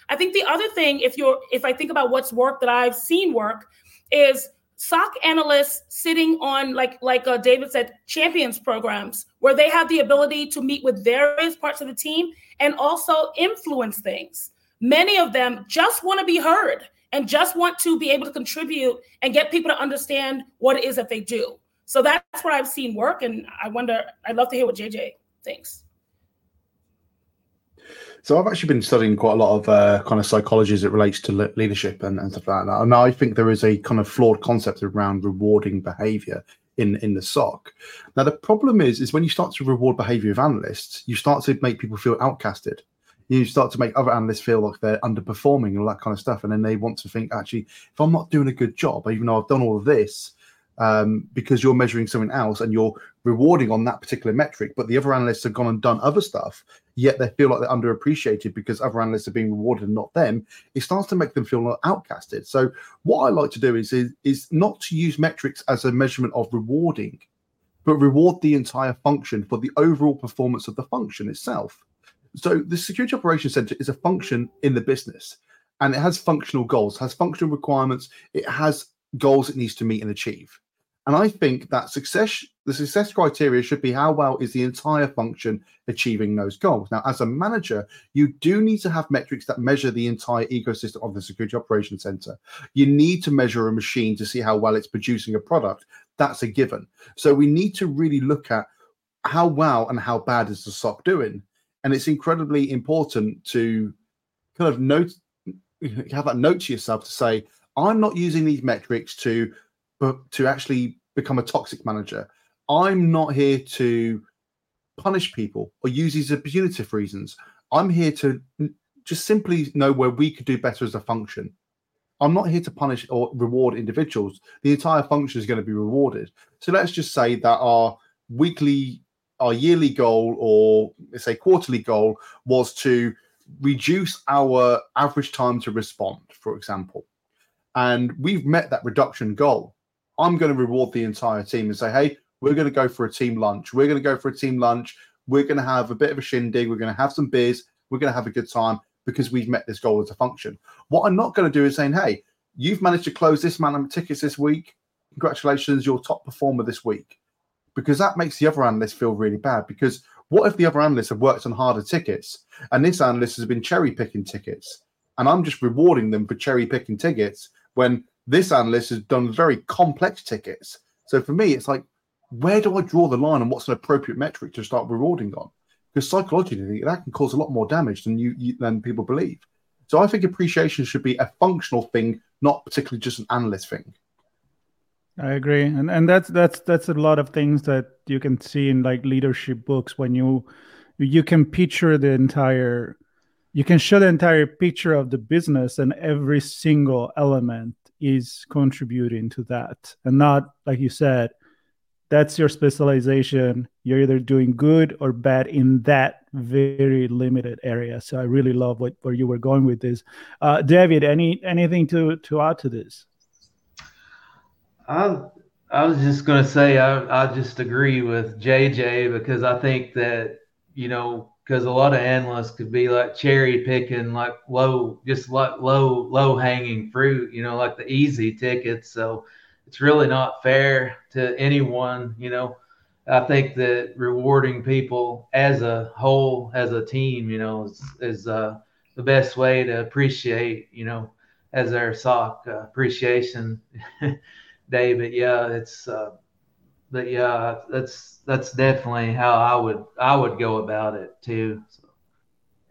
[0.09, 2.95] I think the other thing, if you're, if I think about what's work that I've
[2.95, 3.65] seen work,
[4.11, 9.87] is SOC analysts sitting on like like uh, David said, champions programs where they have
[9.89, 14.49] the ability to meet with various parts of the team and also influence things.
[14.79, 18.31] Many of them just want to be heard and just want to be able to
[18.31, 21.57] contribute and get people to understand what it is that they do.
[21.85, 24.03] So that's what I've seen work, and I wonder.
[24.25, 25.11] I'd love to hear what JJ
[25.43, 25.83] thinks.
[28.23, 30.91] So I've actually been studying quite a lot of uh, kind of psychology as it
[30.91, 32.81] relates to le- leadership and, and stuff like that.
[32.81, 36.45] And I think there is a kind of flawed concept around rewarding behavior
[36.77, 37.73] in in the SOC.
[38.15, 41.43] Now the problem is, is when you start to reward behavior of analysts, you start
[41.45, 42.79] to make people feel outcasted.
[43.31, 46.19] You start to make other analysts feel like they're underperforming and all that kind of
[46.19, 49.07] stuff, and then they want to think, actually, if I'm not doing a good job,
[49.09, 50.33] even though I've done all of this,
[50.79, 54.97] um, because you're measuring something else and you're rewarding on that particular metric, but the
[54.97, 56.65] other analysts have gone and done other stuff,
[56.95, 60.45] yet they feel like they're underappreciated because other analysts are being rewarded and not them.
[60.75, 62.45] It starts to make them feel outcasted.
[62.45, 62.69] So
[63.03, 66.33] what I like to do is, is is not to use metrics as a measurement
[66.33, 67.17] of rewarding,
[67.85, 71.81] but reward the entire function for the overall performance of the function itself.
[72.35, 75.37] So the security operations center is a function in the business
[75.81, 78.85] and it has functional goals, has functional requirements, it has
[79.17, 80.57] goals it needs to meet and achieve.
[81.07, 85.07] And I think that success, the success criteria should be how well is the entire
[85.07, 86.89] function achieving those goals.
[86.91, 91.01] Now, as a manager, you do need to have metrics that measure the entire ecosystem
[91.01, 92.37] of the security operations center.
[92.75, 95.85] You need to measure a machine to see how well it's producing a product.
[96.17, 96.85] That's a given.
[97.17, 98.67] So we need to really look at
[99.23, 101.41] how well and how bad is the SOC doing.
[101.83, 103.93] And it's incredibly important to
[104.57, 105.11] kind of note,
[106.11, 107.45] have that note to yourself to say,
[107.77, 109.53] I'm not using these metrics to
[109.99, 112.27] but to actually become a toxic manager.
[112.67, 114.23] I'm not here to
[114.97, 117.37] punish people or use these as punitive reasons.
[117.71, 118.41] I'm here to
[119.03, 121.53] just simply know where we could do better as a function.
[122.19, 124.41] I'm not here to punish or reward individuals.
[124.63, 126.31] The entire function is going to be rewarded.
[126.59, 127.97] So let's just say that our
[128.29, 129.01] weekly,
[129.41, 133.13] our yearly goal, or let's say quarterly goal, was to
[133.59, 137.05] reduce our average time to respond, for example.
[137.75, 139.75] And we've met that reduction goal.
[140.19, 143.05] I'm going to reward the entire team and say, hey, we're going to go for
[143.05, 143.73] a team lunch.
[143.73, 144.97] We're going to go for a team lunch.
[145.27, 146.69] We're going to have a bit of a shindig.
[146.69, 147.63] We're going to have some beers.
[147.89, 150.57] We're going to have a good time because we've met this goal as a function.
[150.89, 152.23] What I'm not going to do is saying, hey,
[152.55, 154.75] you've managed to close this amount of tickets this week.
[155.13, 157.20] Congratulations, you're top performer this week.
[157.75, 159.67] Because that makes the other analysts feel really bad.
[159.67, 163.45] Because what if the other analysts have worked on harder tickets and this analyst has
[163.45, 164.83] been cherry picking tickets
[165.17, 169.57] and I'm just rewarding them for cherry picking tickets when this analyst has done very
[169.57, 170.79] complex tickets?
[171.07, 171.83] So for me, it's like,
[172.29, 175.49] where do I draw the line and what's an appropriate metric to start rewarding on?
[175.93, 179.39] because psychologically that can cause a lot more damage than you, you than people believe.
[179.87, 183.93] So I think appreciation should be a functional thing, not particularly just an analyst thing.
[185.19, 188.69] I agree, and and that's that's that's a lot of things that you can see
[188.69, 190.45] in like leadership books when you
[190.97, 192.97] you can picture the entire
[193.53, 199.29] you can show the entire picture of the business and every single element is contributing
[199.29, 199.95] to that.
[200.05, 201.31] And not like you said
[202.09, 203.69] that's your specialization.
[203.83, 208.01] You're either doing good or bad in that very limited area.
[208.01, 210.03] So i really love what where you were going with this.
[210.41, 213.05] Uh, david any anything to to add to this
[214.87, 215.17] i
[215.71, 219.93] i was just going to say I, I just agree with jj because i think
[219.93, 220.39] that
[220.73, 225.29] you know because a lot of analysts could be like cherry picking like low just
[225.29, 229.25] like low low hanging fruit you know like the easy tickets so
[229.67, 232.13] it's really not fair to anyone.
[232.17, 232.57] You know,
[233.07, 238.27] I think that rewarding people as a whole, as a team, you know, is, is
[238.27, 238.57] uh,
[238.95, 241.09] the best way to appreciate, you know,
[241.53, 243.61] as our SOC uh, appreciation
[244.71, 244.93] day.
[244.93, 246.11] But yeah, it's, uh,
[246.91, 251.61] but yeah, that's that's definitely how I would I would go about it too.
[251.69, 251.83] So.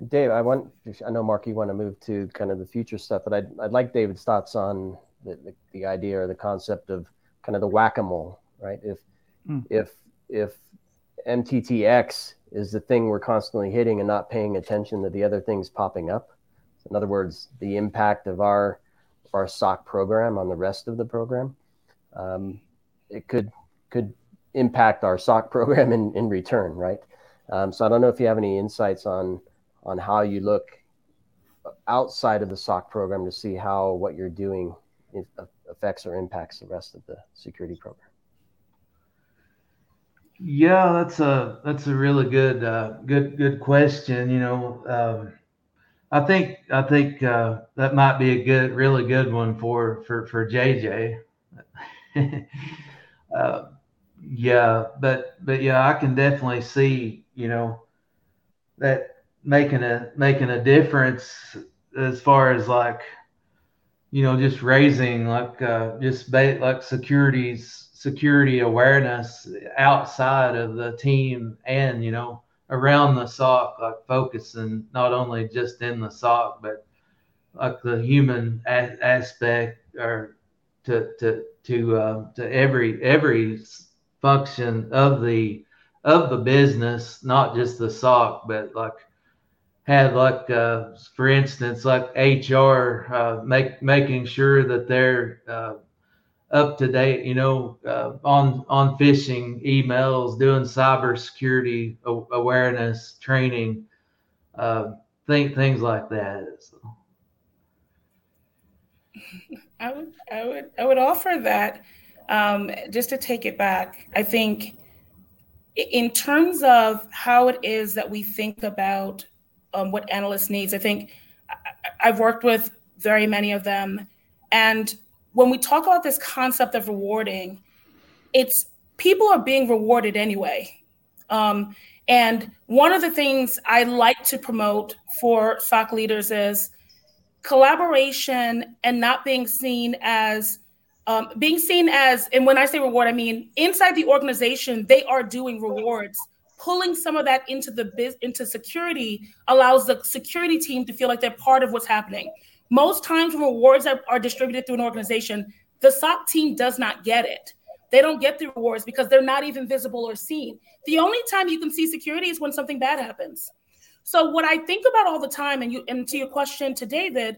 [0.08, 0.70] Dave, I want
[1.06, 3.48] I know Mark, you want to move to kind of the future stuff, but I'd
[3.60, 7.06] I'd like David's thoughts on the, the, the idea or the concept of
[7.42, 8.80] kind of the whack-a-mole, right?
[8.82, 8.98] If
[9.48, 9.64] mm.
[9.70, 9.92] if
[10.28, 10.56] if
[11.26, 15.68] MTTX is the thing we're constantly hitting and not paying attention to the other things
[15.68, 16.30] popping up.
[16.88, 18.80] In other words, the impact of our
[19.24, 21.54] of our SOC program on the rest of the program,
[22.14, 22.61] um,
[23.09, 23.51] it could
[23.90, 24.12] could
[24.55, 27.01] impact our SOC program in, in return, right?
[27.51, 29.40] Um, so I don't know if you have any insights on
[29.85, 30.79] on how you look
[31.88, 34.75] outside of the SOC program to see how what you're doing
[35.70, 38.09] affects or impacts the rest of the security program?
[40.38, 44.31] Yeah, that's a that's a really good uh, good good question.
[44.31, 45.33] You know, um,
[46.11, 50.27] I think I think uh, that might be a good really good one for for
[50.29, 51.18] for JJ.
[53.37, 53.62] uh,
[54.23, 57.83] yeah, but but yeah, I can definitely see you know
[58.79, 59.09] that
[59.44, 61.57] making a making a difference
[61.96, 63.03] as far as like
[64.11, 69.46] you know, just raising like uh, just ba- like securities security awareness
[69.77, 75.83] outside of the team and you know around the SOC like focusing not only just
[75.83, 76.87] in the SOC but
[77.55, 80.37] like the human a- aspect or
[80.84, 83.58] to to to uh, to every every
[84.20, 85.64] function of the
[86.04, 88.92] of the business, not just the SOC, but like
[89.84, 95.74] had like uh, for instance like hr uh, make making sure that they're uh,
[96.52, 101.96] up to date you know uh, on on phishing emails doing cybersecurity
[102.33, 103.85] awareness training
[104.58, 104.85] uh,
[105.26, 106.78] think things like that so.
[109.81, 111.83] i would i would i would offer that
[112.28, 114.76] um, just to take it back i think
[115.76, 119.24] in terms of how it is that we think about
[119.74, 120.74] um, what analysts needs.
[120.74, 121.16] I think
[122.00, 124.06] I've worked with very many of them,
[124.52, 124.94] and
[125.33, 127.62] when we talk about this concept of rewarding,
[128.33, 128.66] it's
[128.96, 130.74] people are being rewarded anyway.
[131.31, 131.74] Um,
[132.08, 136.70] and one of the things I like to promote for SOC leaders is
[137.42, 140.58] collaboration and not being seen as
[141.06, 145.02] um, being seen as, and when I say reward, I mean inside the organization, they
[145.04, 146.18] are doing rewards
[146.60, 151.08] pulling some of that into the biz into security allows the security team to feel
[151.08, 152.32] like they're part of what's happening.
[152.70, 157.02] Most times when rewards are, are distributed through an organization, the SOC team does not
[157.02, 157.54] get it.
[157.90, 160.58] they don't get the rewards because they're not even visible or seen.
[160.86, 163.50] The only time you can see security is when something bad happens.
[164.03, 166.87] So what I think about all the time, and you and to your question to
[166.87, 167.37] David,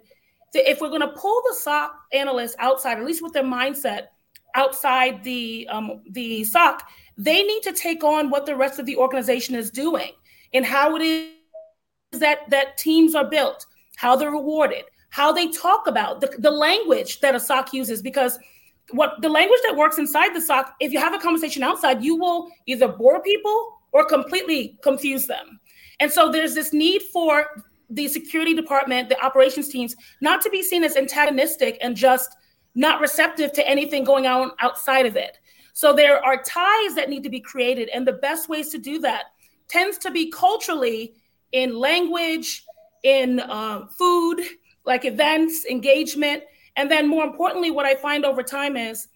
[0.54, 4.08] if we're going to pull the SOC analysts outside, at least with their mindset
[4.54, 6.86] outside the um, the SOC,
[7.16, 10.12] they need to take on what the rest of the organization is doing
[10.54, 11.30] and how it is
[12.12, 17.20] that that teams are built, how they're rewarded, how they talk about the, the language
[17.20, 18.38] that a SOC uses, because
[18.90, 22.16] what the language that works inside the SOC, if you have a conversation outside, you
[22.16, 25.60] will either bore people or completely confuse them.
[26.02, 30.60] And so there's this need for the security department, the operations teams, not to be
[30.60, 32.34] seen as antagonistic and just
[32.74, 35.38] not receptive to anything going on outside of it.
[35.74, 38.98] So there are ties that need to be created, and the best ways to do
[39.02, 39.26] that
[39.68, 41.14] tends to be culturally
[41.52, 42.64] in language,
[43.04, 44.40] in uh, food,
[44.84, 46.42] like events, engagement,
[46.74, 49.06] and then more importantly, what I find over time is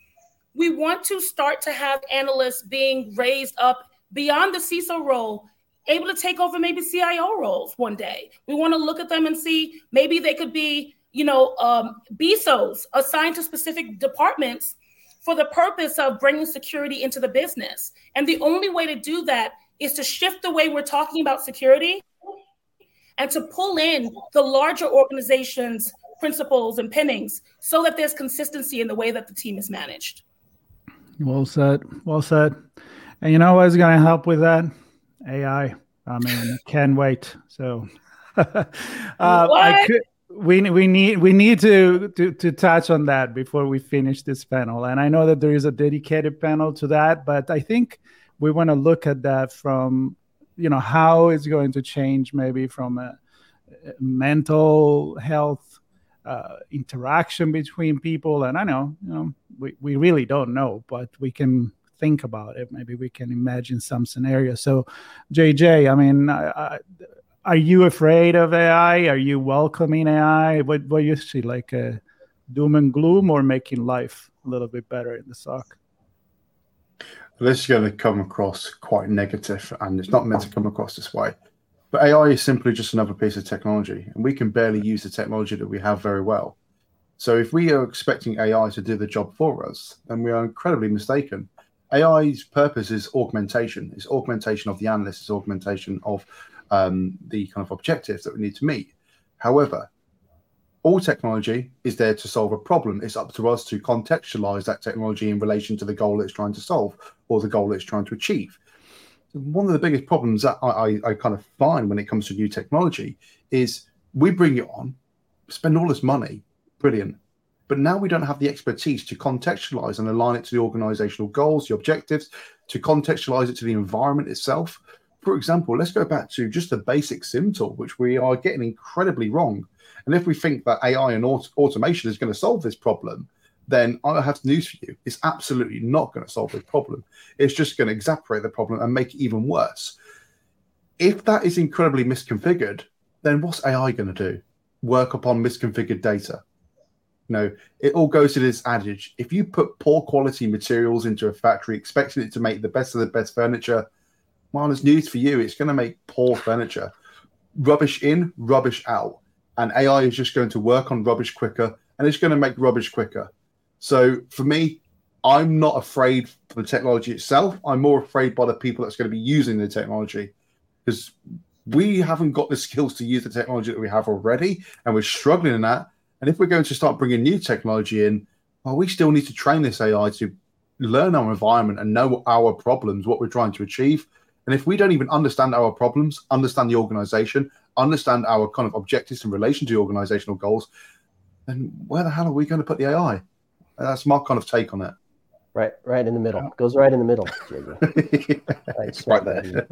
[0.54, 5.48] we want to start to have analysts being raised up beyond the CISO role
[5.88, 8.30] able to take over maybe CIO roles one day.
[8.46, 11.96] We want to look at them and see maybe they could be, you know, um,
[12.16, 14.76] BISOs assigned to specific departments
[15.20, 17.92] for the purpose of bringing security into the business.
[18.14, 21.42] And the only way to do that is to shift the way we're talking about
[21.42, 22.02] security
[23.18, 28.88] and to pull in the larger organizations' principles and pinnings so that there's consistency in
[28.88, 30.22] the way that the team is managed.
[31.18, 31.82] Well said.
[32.04, 32.54] Well said.
[33.22, 34.64] And you know what's going to help with that?
[35.26, 35.74] AI.
[36.06, 37.34] I mean, can't wait.
[37.48, 37.88] So,
[38.36, 38.64] uh,
[39.18, 43.78] I could, we we need we need to, to to touch on that before we
[43.78, 44.84] finish this panel.
[44.84, 47.98] And I know that there is a dedicated panel to that, but I think
[48.38, 50.16] we want to look at that from
[50.56, 53.18] you know how it's going to change maybe from a,
[53.86, 55.78] a mental health
[56.24, 61.08] uh, interaction between people and i know you know we, we really don't know but
[61.20, 62.70] we can think about it.
[62.70, 64.54] Maybe we can imagine some scenario.
[64.54, 64.86] So,
[65.32, 66.78] JJ, I mean, I, I,
[67.44, 69.08] are you afraid of AI?
[69.08, 70.62] Are you welcoming AI?
[70.62, 71.96] What what you see like a uh,
[72.52, 75.76] doom and gloom or making life a little bit better in the SOC?
[77.38, 80.96] This is going to come across quite negative, and it's not meant to come across
[80.96, 81.34] this way.
[81.90, 85.10] But AI is simply just another piece of technology, and we can barely use the
[85.10, 86.56] technology that we have very well.
[87.18, 90.44] So if we are expecting AI to do the job for us, then we are
[90.44, 91.48] incredibly mistaken.
[91.92, 93.92] AI's purpose is augmentation.
[93.96, 95.22] It's augmentation of the analyst.
[95.22, 96.26] It's augmentation of
[96.70, 98.92] um, the kind of objectives that we need to meet.
[99.38, 99.90] However,
[100.82, 103.00] all technology is there to solve a problem.
[103.02, 106.52] It's up to us to contextualize that technology in relation to the goal it's trying
[106.52, 106.96] to solve
[107.28, 108.56] or the goal it's trying to achieve.
[109.32, 112.28] One of the biggest problems that I, I, I kind of find when it comes
[112.28, 113.18] to new technology
[113.50, 114.94] is we bring it on,
[115.48, 116.42] spend all this money,
[116.78, 117.16] brilliant.
[117.68, 121.28] But now we don't have the expertise to contextualize and align it to the organizational
[121.28, 122.30] goals, the objectives,
[122.68, 124.80] to contextualize it to the environment itself.
[125.22, 128.62] For example, let's go back to just the basic SIEM tool, which we are getting
[128.62, 129.66] incredibly wrong.
[130.06, 133.28] And if we think that AI and aut- automation is going to solve this problem,
[133.68, 134.96] then I have news for you.
[135.04, 137.02] It's absolutely not going to solve this problem.
[137.38, 139.98] It's just going to exacerbate the problem and make it even worse.
[140.98, 142.84] If that is incredibly misconfigured,
[143.22, 144.40] then what's AI going to do?
[144.82, 146.44] Work upon misconfigured data.
[147.28, 147.50] You know,
[147.80, 151.76] it all goes to this adage: if you put poor quality materials into a factory,
[151.76, 153.86] expecting it to make the best of the best furniture,
[154.52, 155.40] well, there's news for you.
[155.40, 156.92] It's going to make poor furniture.
[157.58, 159.18] Rubbish in, rubbish out,
[159.58, 162.54] and AI is just going to work on rubbish quicker, and it's going to make
[162.58, 163.32] rubbish quicker.
[163.78, 164.80] So for me,
[165.24, 167.58] I'm not afraid for the technology itself.
[167.66, 170.32] I'm more afraid by the people that's going to be using the technology,
[170.84, 171.10] because
[171.66, 175.02] we haven't got the skills to use the technology that we have already, and we're
[175.02, 175.88] struggling in that
[176.20, 178.26] and if we're going to start bringing new technology in,
[178.64, 180.34] well, we still need to train this AI to
[180.78, 184.06] learn our environment and know our problems, what we're trying to achieve.
[184.46, 188.74] And if we don't even understand our problems, understand the organization, understand our kind of
[188.74, 190.68] objectives in relation to organizational goals,
[191.46, 193.22] then where the hell are we going to put the AI?
[193.78, 194.94] That's my kind of take on it.
[195.56, 196.52] Right, right in the middle.
[196.58, 197.26] Goes right in the middle.
[197.50, 199.66] right, right there.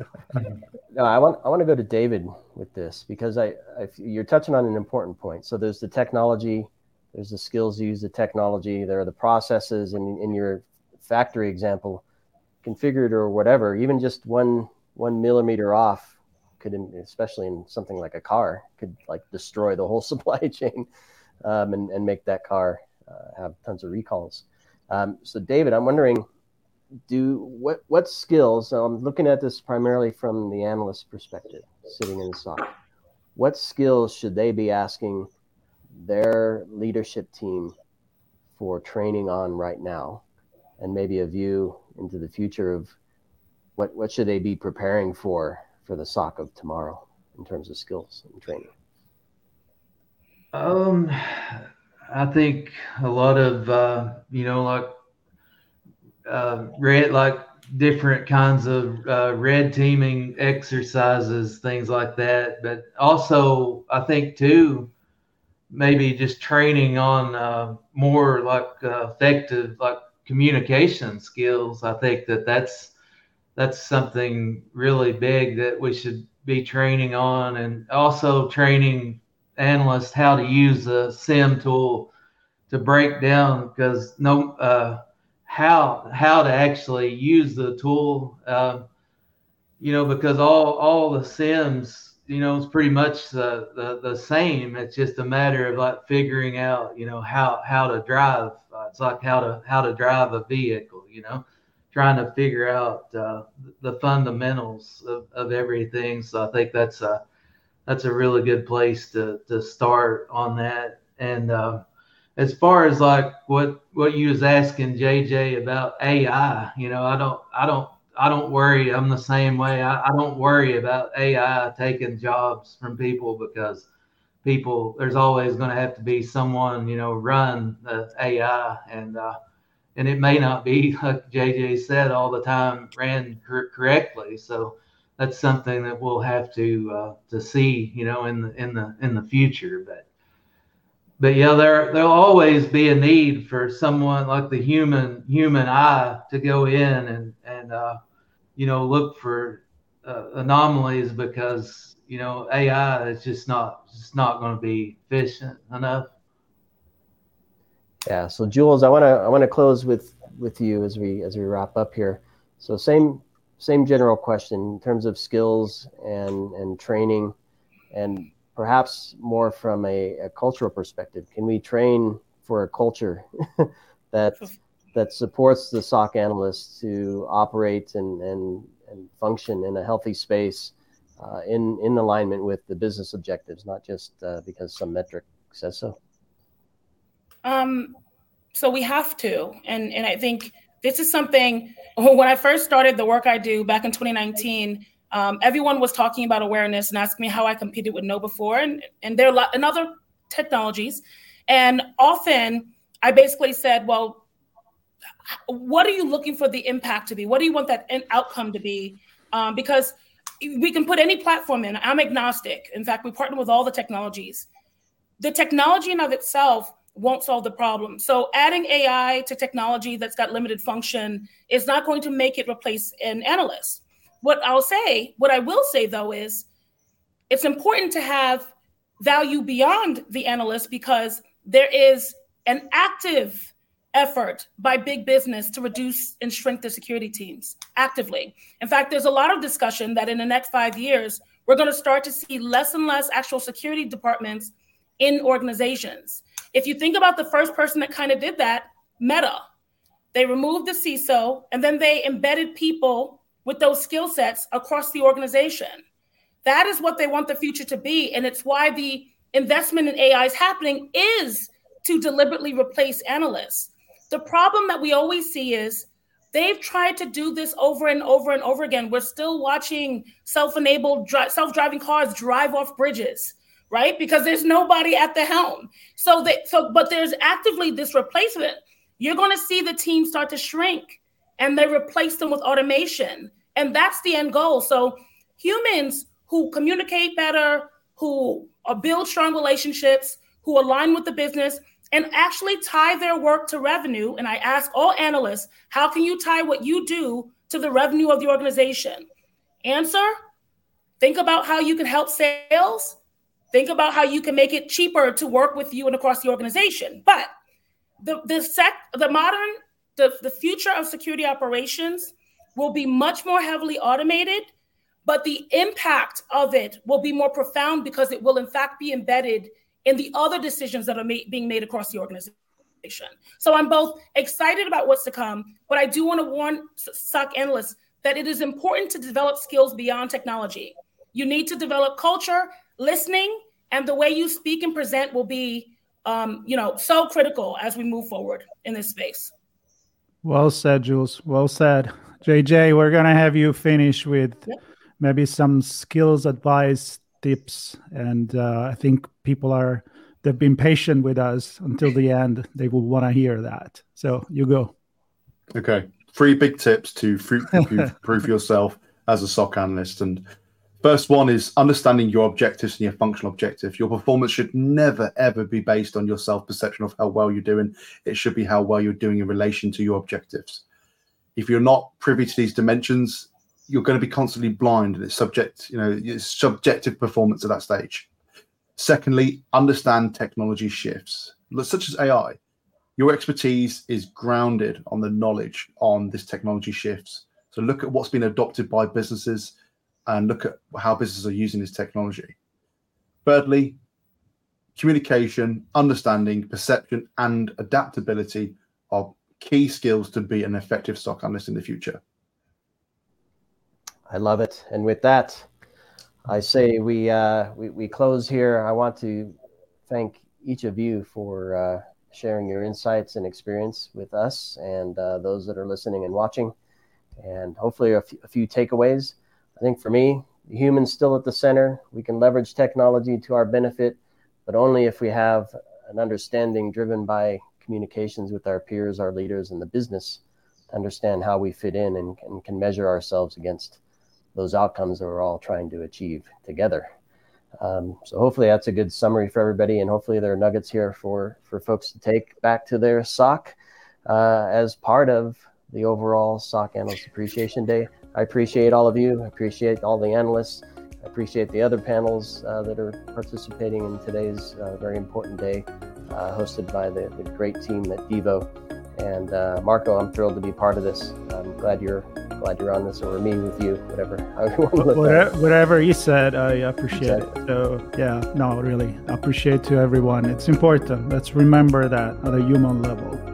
[0.90, 4.24] no, I want I want to go to David with this because I, I you're
[4.24, 5.44] touching on an important point.
[5.44, 6.66] So there's the technology,
[7.14, 10.62] there's the skills to use the technology, there are the processes, and in your
[11.02, 12.02] factory example,
[12.64, 16.16] configured or whatever, even just one one millimeter off
[16.60, 16.72] could,
[17.02, 20.86] especially in something like a car, could like destroy the whole supply chain,
[21.44, 24.44] um, and and make that car uh, have tons of recalls.
[24.90, 26.24] Um, so, David, I'm wondering,
[27.08, 28.68] do what what skills?
[28.68, 32.58] So I'm looking at this primarily from the analyst perspective, sitting in the SOC.
[33.34, 35.26] What skills should they be asking
[36.06, 37.74] their leadership team
[38.58, 40.22] for training on right now?
[40.80, 42.88] and maybe a view into the future of
[43.76, 47.06] what what should they be preparing for for the SOC of tomorrow
[47.38, 48.68] in terms of skills and training?
[50.52, 51.10] Um,
[52.14, 54.86] I think a lot of uh, you know like
[56.28, 57.38] uh, red like
[57.76, 62.62] different kinds of uh, red teaming exercises, things like that.
[62.62, 64.90] But also, I think too,
[65.70, 71.82] maybe just training on uh, more like uh, effective like communication skills.
[71.84, 72.92] I think that that's
[73.56, 79.20] that's something really big that we should be training on, and also training
[79.56, 82.12] analysts how to use the SIEM tool
[82.70, 85.02] to break down because no uh,
[85.44, 88.38] how how to actually use the tool.
[88.46, 88.82] Uh,
[89.80, 94.16] you know, because all all the SIEMs, you know, it's pretty much the, the the
[94.16, 94.76] same.
[94.76, 98.52] It's just a matter of like figuring out, you know, how how to drive.
[98.74, 101.04] Uh, it's like how to how to drive a vehicle.
[101.10, 101.44] You know,
[101.92, 103.44] trying to figure out uh,
[103.82, 106.22] the fundamentals of, of everything.
[106.22, 107.22] So I think that's a
[107.86, 111.00] that's a really good place to to start on that.
[111.18, 111.84] And uh,
[112.36, 117.16] as far as like what what you was asking JJ about AI, you know, I
[117.16, 118.92] don't I don't I don't worry.
[118.94, 119.82] I'm the same way.
[119.82, 123.88] I, I don't worry about AI taking jobs from people because
[124.44, 129.16] people there's always going to have to be someone you know run the AI and
[129.16, 129.34] uh,
[129.96, 134.36] and it may not be like JJ said all the time ran cor- correctly.
[134.36, 134.76] So
[135.16, 138.96] that's something that we'll have to uh, to see you know in the in the
[139.00, 139.84] in the future.
[139.86, 140.06] But
[141.20, 146.20] but yeah, there there'll always be a need for someone like the human human eye
[146.30, 147.98] to go in and and uh,
[148.56, 149.62] you know look for
[150.06, 155.58] uh, anomalies because you know AI is just not just not going to be efficient
[155.72, 156.06] enough.
[158.08, 158.26] Yeah.
[158.26, 161.36] So Jules, I want to I want to close with with you as we as
[161.36, 162.20] we wrap up here.
[162.58, 163.20] So same
[163.58, 167.32] same general question in terms of skills and and training
[167.94, 171.26] and perhaps more from a, a cultural perspective.
[171.34, 173.24] Can we train for a culture
[174.12, 174.34] that
[174.94, 180.72] that supports the SOC analysts to operate and, and, and function in a healthy space
[181.20, 185.78] uh, in, in alignment with the business objectives, not just uh, because some metric says
[185.78, 185.98] so?
[187.42, 187.96] Um,
[188.52, 189.52] so we have to.
[189.64, 190.52] And, and I think
[190.84, 195.38] this is something, when I first started the work I do back in 2019, um,
[195.42, 199.18] everyone was talking about awareness and asking me how I competed with KnowBe4, and and
[199.18, 199.94] there lot, and other
[200.28, 201.02] technologies.
[201.48, 202.72] And often
[203.02, 204.26] I basically said, well,
[205.46, 207.26] what are you looking for the impact to be?
[207.26, 208.98] What do you want that outcome to be?
[209.32, 209.94] Um, because
[210.40, 211.76] we can put any platform in.
[211.76, 212.70] I'm agnostic.
[212.74, 214.48] In fact, we partner with all the technologies.
[215.20, 217.98] The technology in of itself won't solve the problem.
[217.98, 222.48] So adding AI to technology that's got limited function is not going to make it
[222.48, 223.82] replace an analyst.
[224.20, 226.46] What I'll say, what I will say though, is
[227.30, 228.52] it's important to have
[229.00, 232.14] value beyond the analyst because there is
[232.46, 233.52] an active
[233.94, 238.34] effort by big business to reduce and shrink the security teams actively.
[238.60, 241.68] In fact, there's a lot of discussion that in the next five years, we're going
[241.68, 244.52] to start to see less and less actual security departments
[244.98, 246.22] in organizations.
[246.54, 248.64] If you think about the first person that kind of did that,
[249.00, 249.38] Meta,
[250.14, 255.02] they removed the CISO and then they embedded people with those skill sets across the
[255.02, 255.66] organization.
[256.44, 258.12] That is what they want the future to be.
[258.14, 261.50] And it's why the investment in AI is happening is
[261.84, 263.70] to deliberately replace analysts.
[264.10, 265.86] The problem that we always see is
[266.32, 268.90] they've tried to do this over and over and over again.
[268.90, 273.34] We're still watching self-enabled self-driving cars drive off bridges,
[273.70, 273.98] right?
[273.98, 275.70] Because there's nobody at the helm.
[275.96, 278.56] So they so but there's actively this replacement.
[278.98, 281.00] You're going to see the team start to shrink
[281.38, 283.30] and they replace them with automation.
[283.56, 284.60] And that's the end goal.
[284.60, 284.96] So
[285.36, 291.58] humans who communicate better, who uh, build strong relationships, who align with the business,
[291.92, 294.14] and actually tie their work to revenue.
[294.16, 298.08] And I ask all analysts, how can you tie what you do to the revenue
[298.10, 299.06] of the organization?
[299.64, 300.04] Answer
[301.00, 302.96] think about how you can help sales.
[303.54, 306.28] Think about how you can make it cheaper to work with you and across the
[306.28, 307.04] organization.
[307.06, 307.28] But
[308.02, 309.54] the the sec the modern
[309.94, 312.14] the, the future of security operations
[312.56, 314.42] will be much more heavily automated,
[315.06, 318.92] but the impact of it will be more profound because it will, in fact, be
[318.92, 319.50] embedded
[319.84, 323.06] in the other decisions that are being made across the organization.
[323.38, 327.38] So I'm both excited about what's to come, but I do want to warn SOC
[327.38, 330.74] analysts that it is important to develop skills beyond technology.
[331.12, 332.48] You need to develop culture,
[332.78, 337.56] listening, and the way you speak and present will be, um, you know, so critical
[337.60, 339.32] as we move forward in this space.
[340.22, 341.20] Well said, Jules.
[341.24, 341.92] Well said.
[342.24, 344.58] JJ, we're going to have you finish with yep.
[344.98, 347.76] maybe some skills, advice, tips.
[347.90, 349.84] And uh, I think people are,
[350.22, 352.48] they've been patient with us until the end.
[352.54, 353.82] They will want to hear that.
[353.94, 354.74] So you go.
[355.54, 355.88] Okay.
[356.14, 357.18] Three big tips to
[358.02, 360.00] proof yourself as a SOC analyst.
[360.00, 360.24] And
[360.84, 363.78] First one is understanding your objectives and your functional objective.
[363.78, 367.40] Your performance should never, ever be based on your self perception of how well you're
[367.40, 367.74] doing.
[368.04, 370.64] It should be how well you're doing in relation to your objectives.
[371.36, 373.28] If you're not privy to these dimensions,
[373.66, 377.48] you're going to be constantly blind and it's subject, you know, it's subjective performance at
[377.48, 378.10] that stage.
[378.76, 382.34] Secondly, understand technology shifts, such as AI.
[382.98, 387.24] Your expertise is grounded on the knowledge on this technology shifts.
[387.52, 389.54] So look at what's been adopted by businesses
[390.06, 392.36] and look at how businesses are using this technology.
[393.24, 393.76] Thirdly,
[394.78, 398.54] communication, understanding, perception, and adaptability
[398.90, 402.02] are key skills to be an effective SOC analyst in the future.
[404.10, 404.64] I love it.
[404.70, 405.42] And with that,
[406.26, 408.60] I say we uh, we, we close here.
[408.60, 409.34] I want to
[409.88, 411.80] thank each of you for uh,
[412.12, 416.52] sharing your insights and experience with us and uh, those that are listening and watching,
[417.22, 419.14] and hopefully a, f- a few takeaways.
[419.56, 421.80] I think for me, the human's still at the center.
[421.92, 423.96] We can leverage technology to our benefit,
[424.46, 425.54] but only if we have
[425.88, 430.20] an understanding driven by communications with our peers, our leaders, and the business
[430.68, 433.78] to understand how we fit in and, and can measure ourselves against
[434.34, 436.88] those outcomes that we're all trying to achieve together.
[437.60, 440.92] Um, so hopefully that's a good summary for everybody, and hopefully there are nuggets here
[440.92, 443.54] for for folks to take back to their SOC
[444.08, 445.36] uh, as part of
[445.72, 447.88] the overall SOC Analyst Appreciation Day.
[448.14, 449.22] I appreciate all of you.
[449.22, 450.62] I appreciate all the analysts.
[451.02, 455.64] I appreciate the other panels uh, that are participating in today's uh, very important day,
[456.10, 458.48] uh, hosted by the, the, great team at Devo.
[459.02, 461.10] And uh, Marco, I'm thrilled to be part of this.
[461.30, 462.02] I'm glad you're
[462.40, 464.18] glad you're on this, or me with you, whatever.
[464.70, 467.46] whatever, whatever you said, I appreciate it.
[467.46, 470.24] So yeah, no, really, appreciate to everyone.
[470.26, 471.08] It's important.
[471.08, 473.33] Let's remember that at a human level.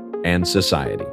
[0.23, 1.10] and society.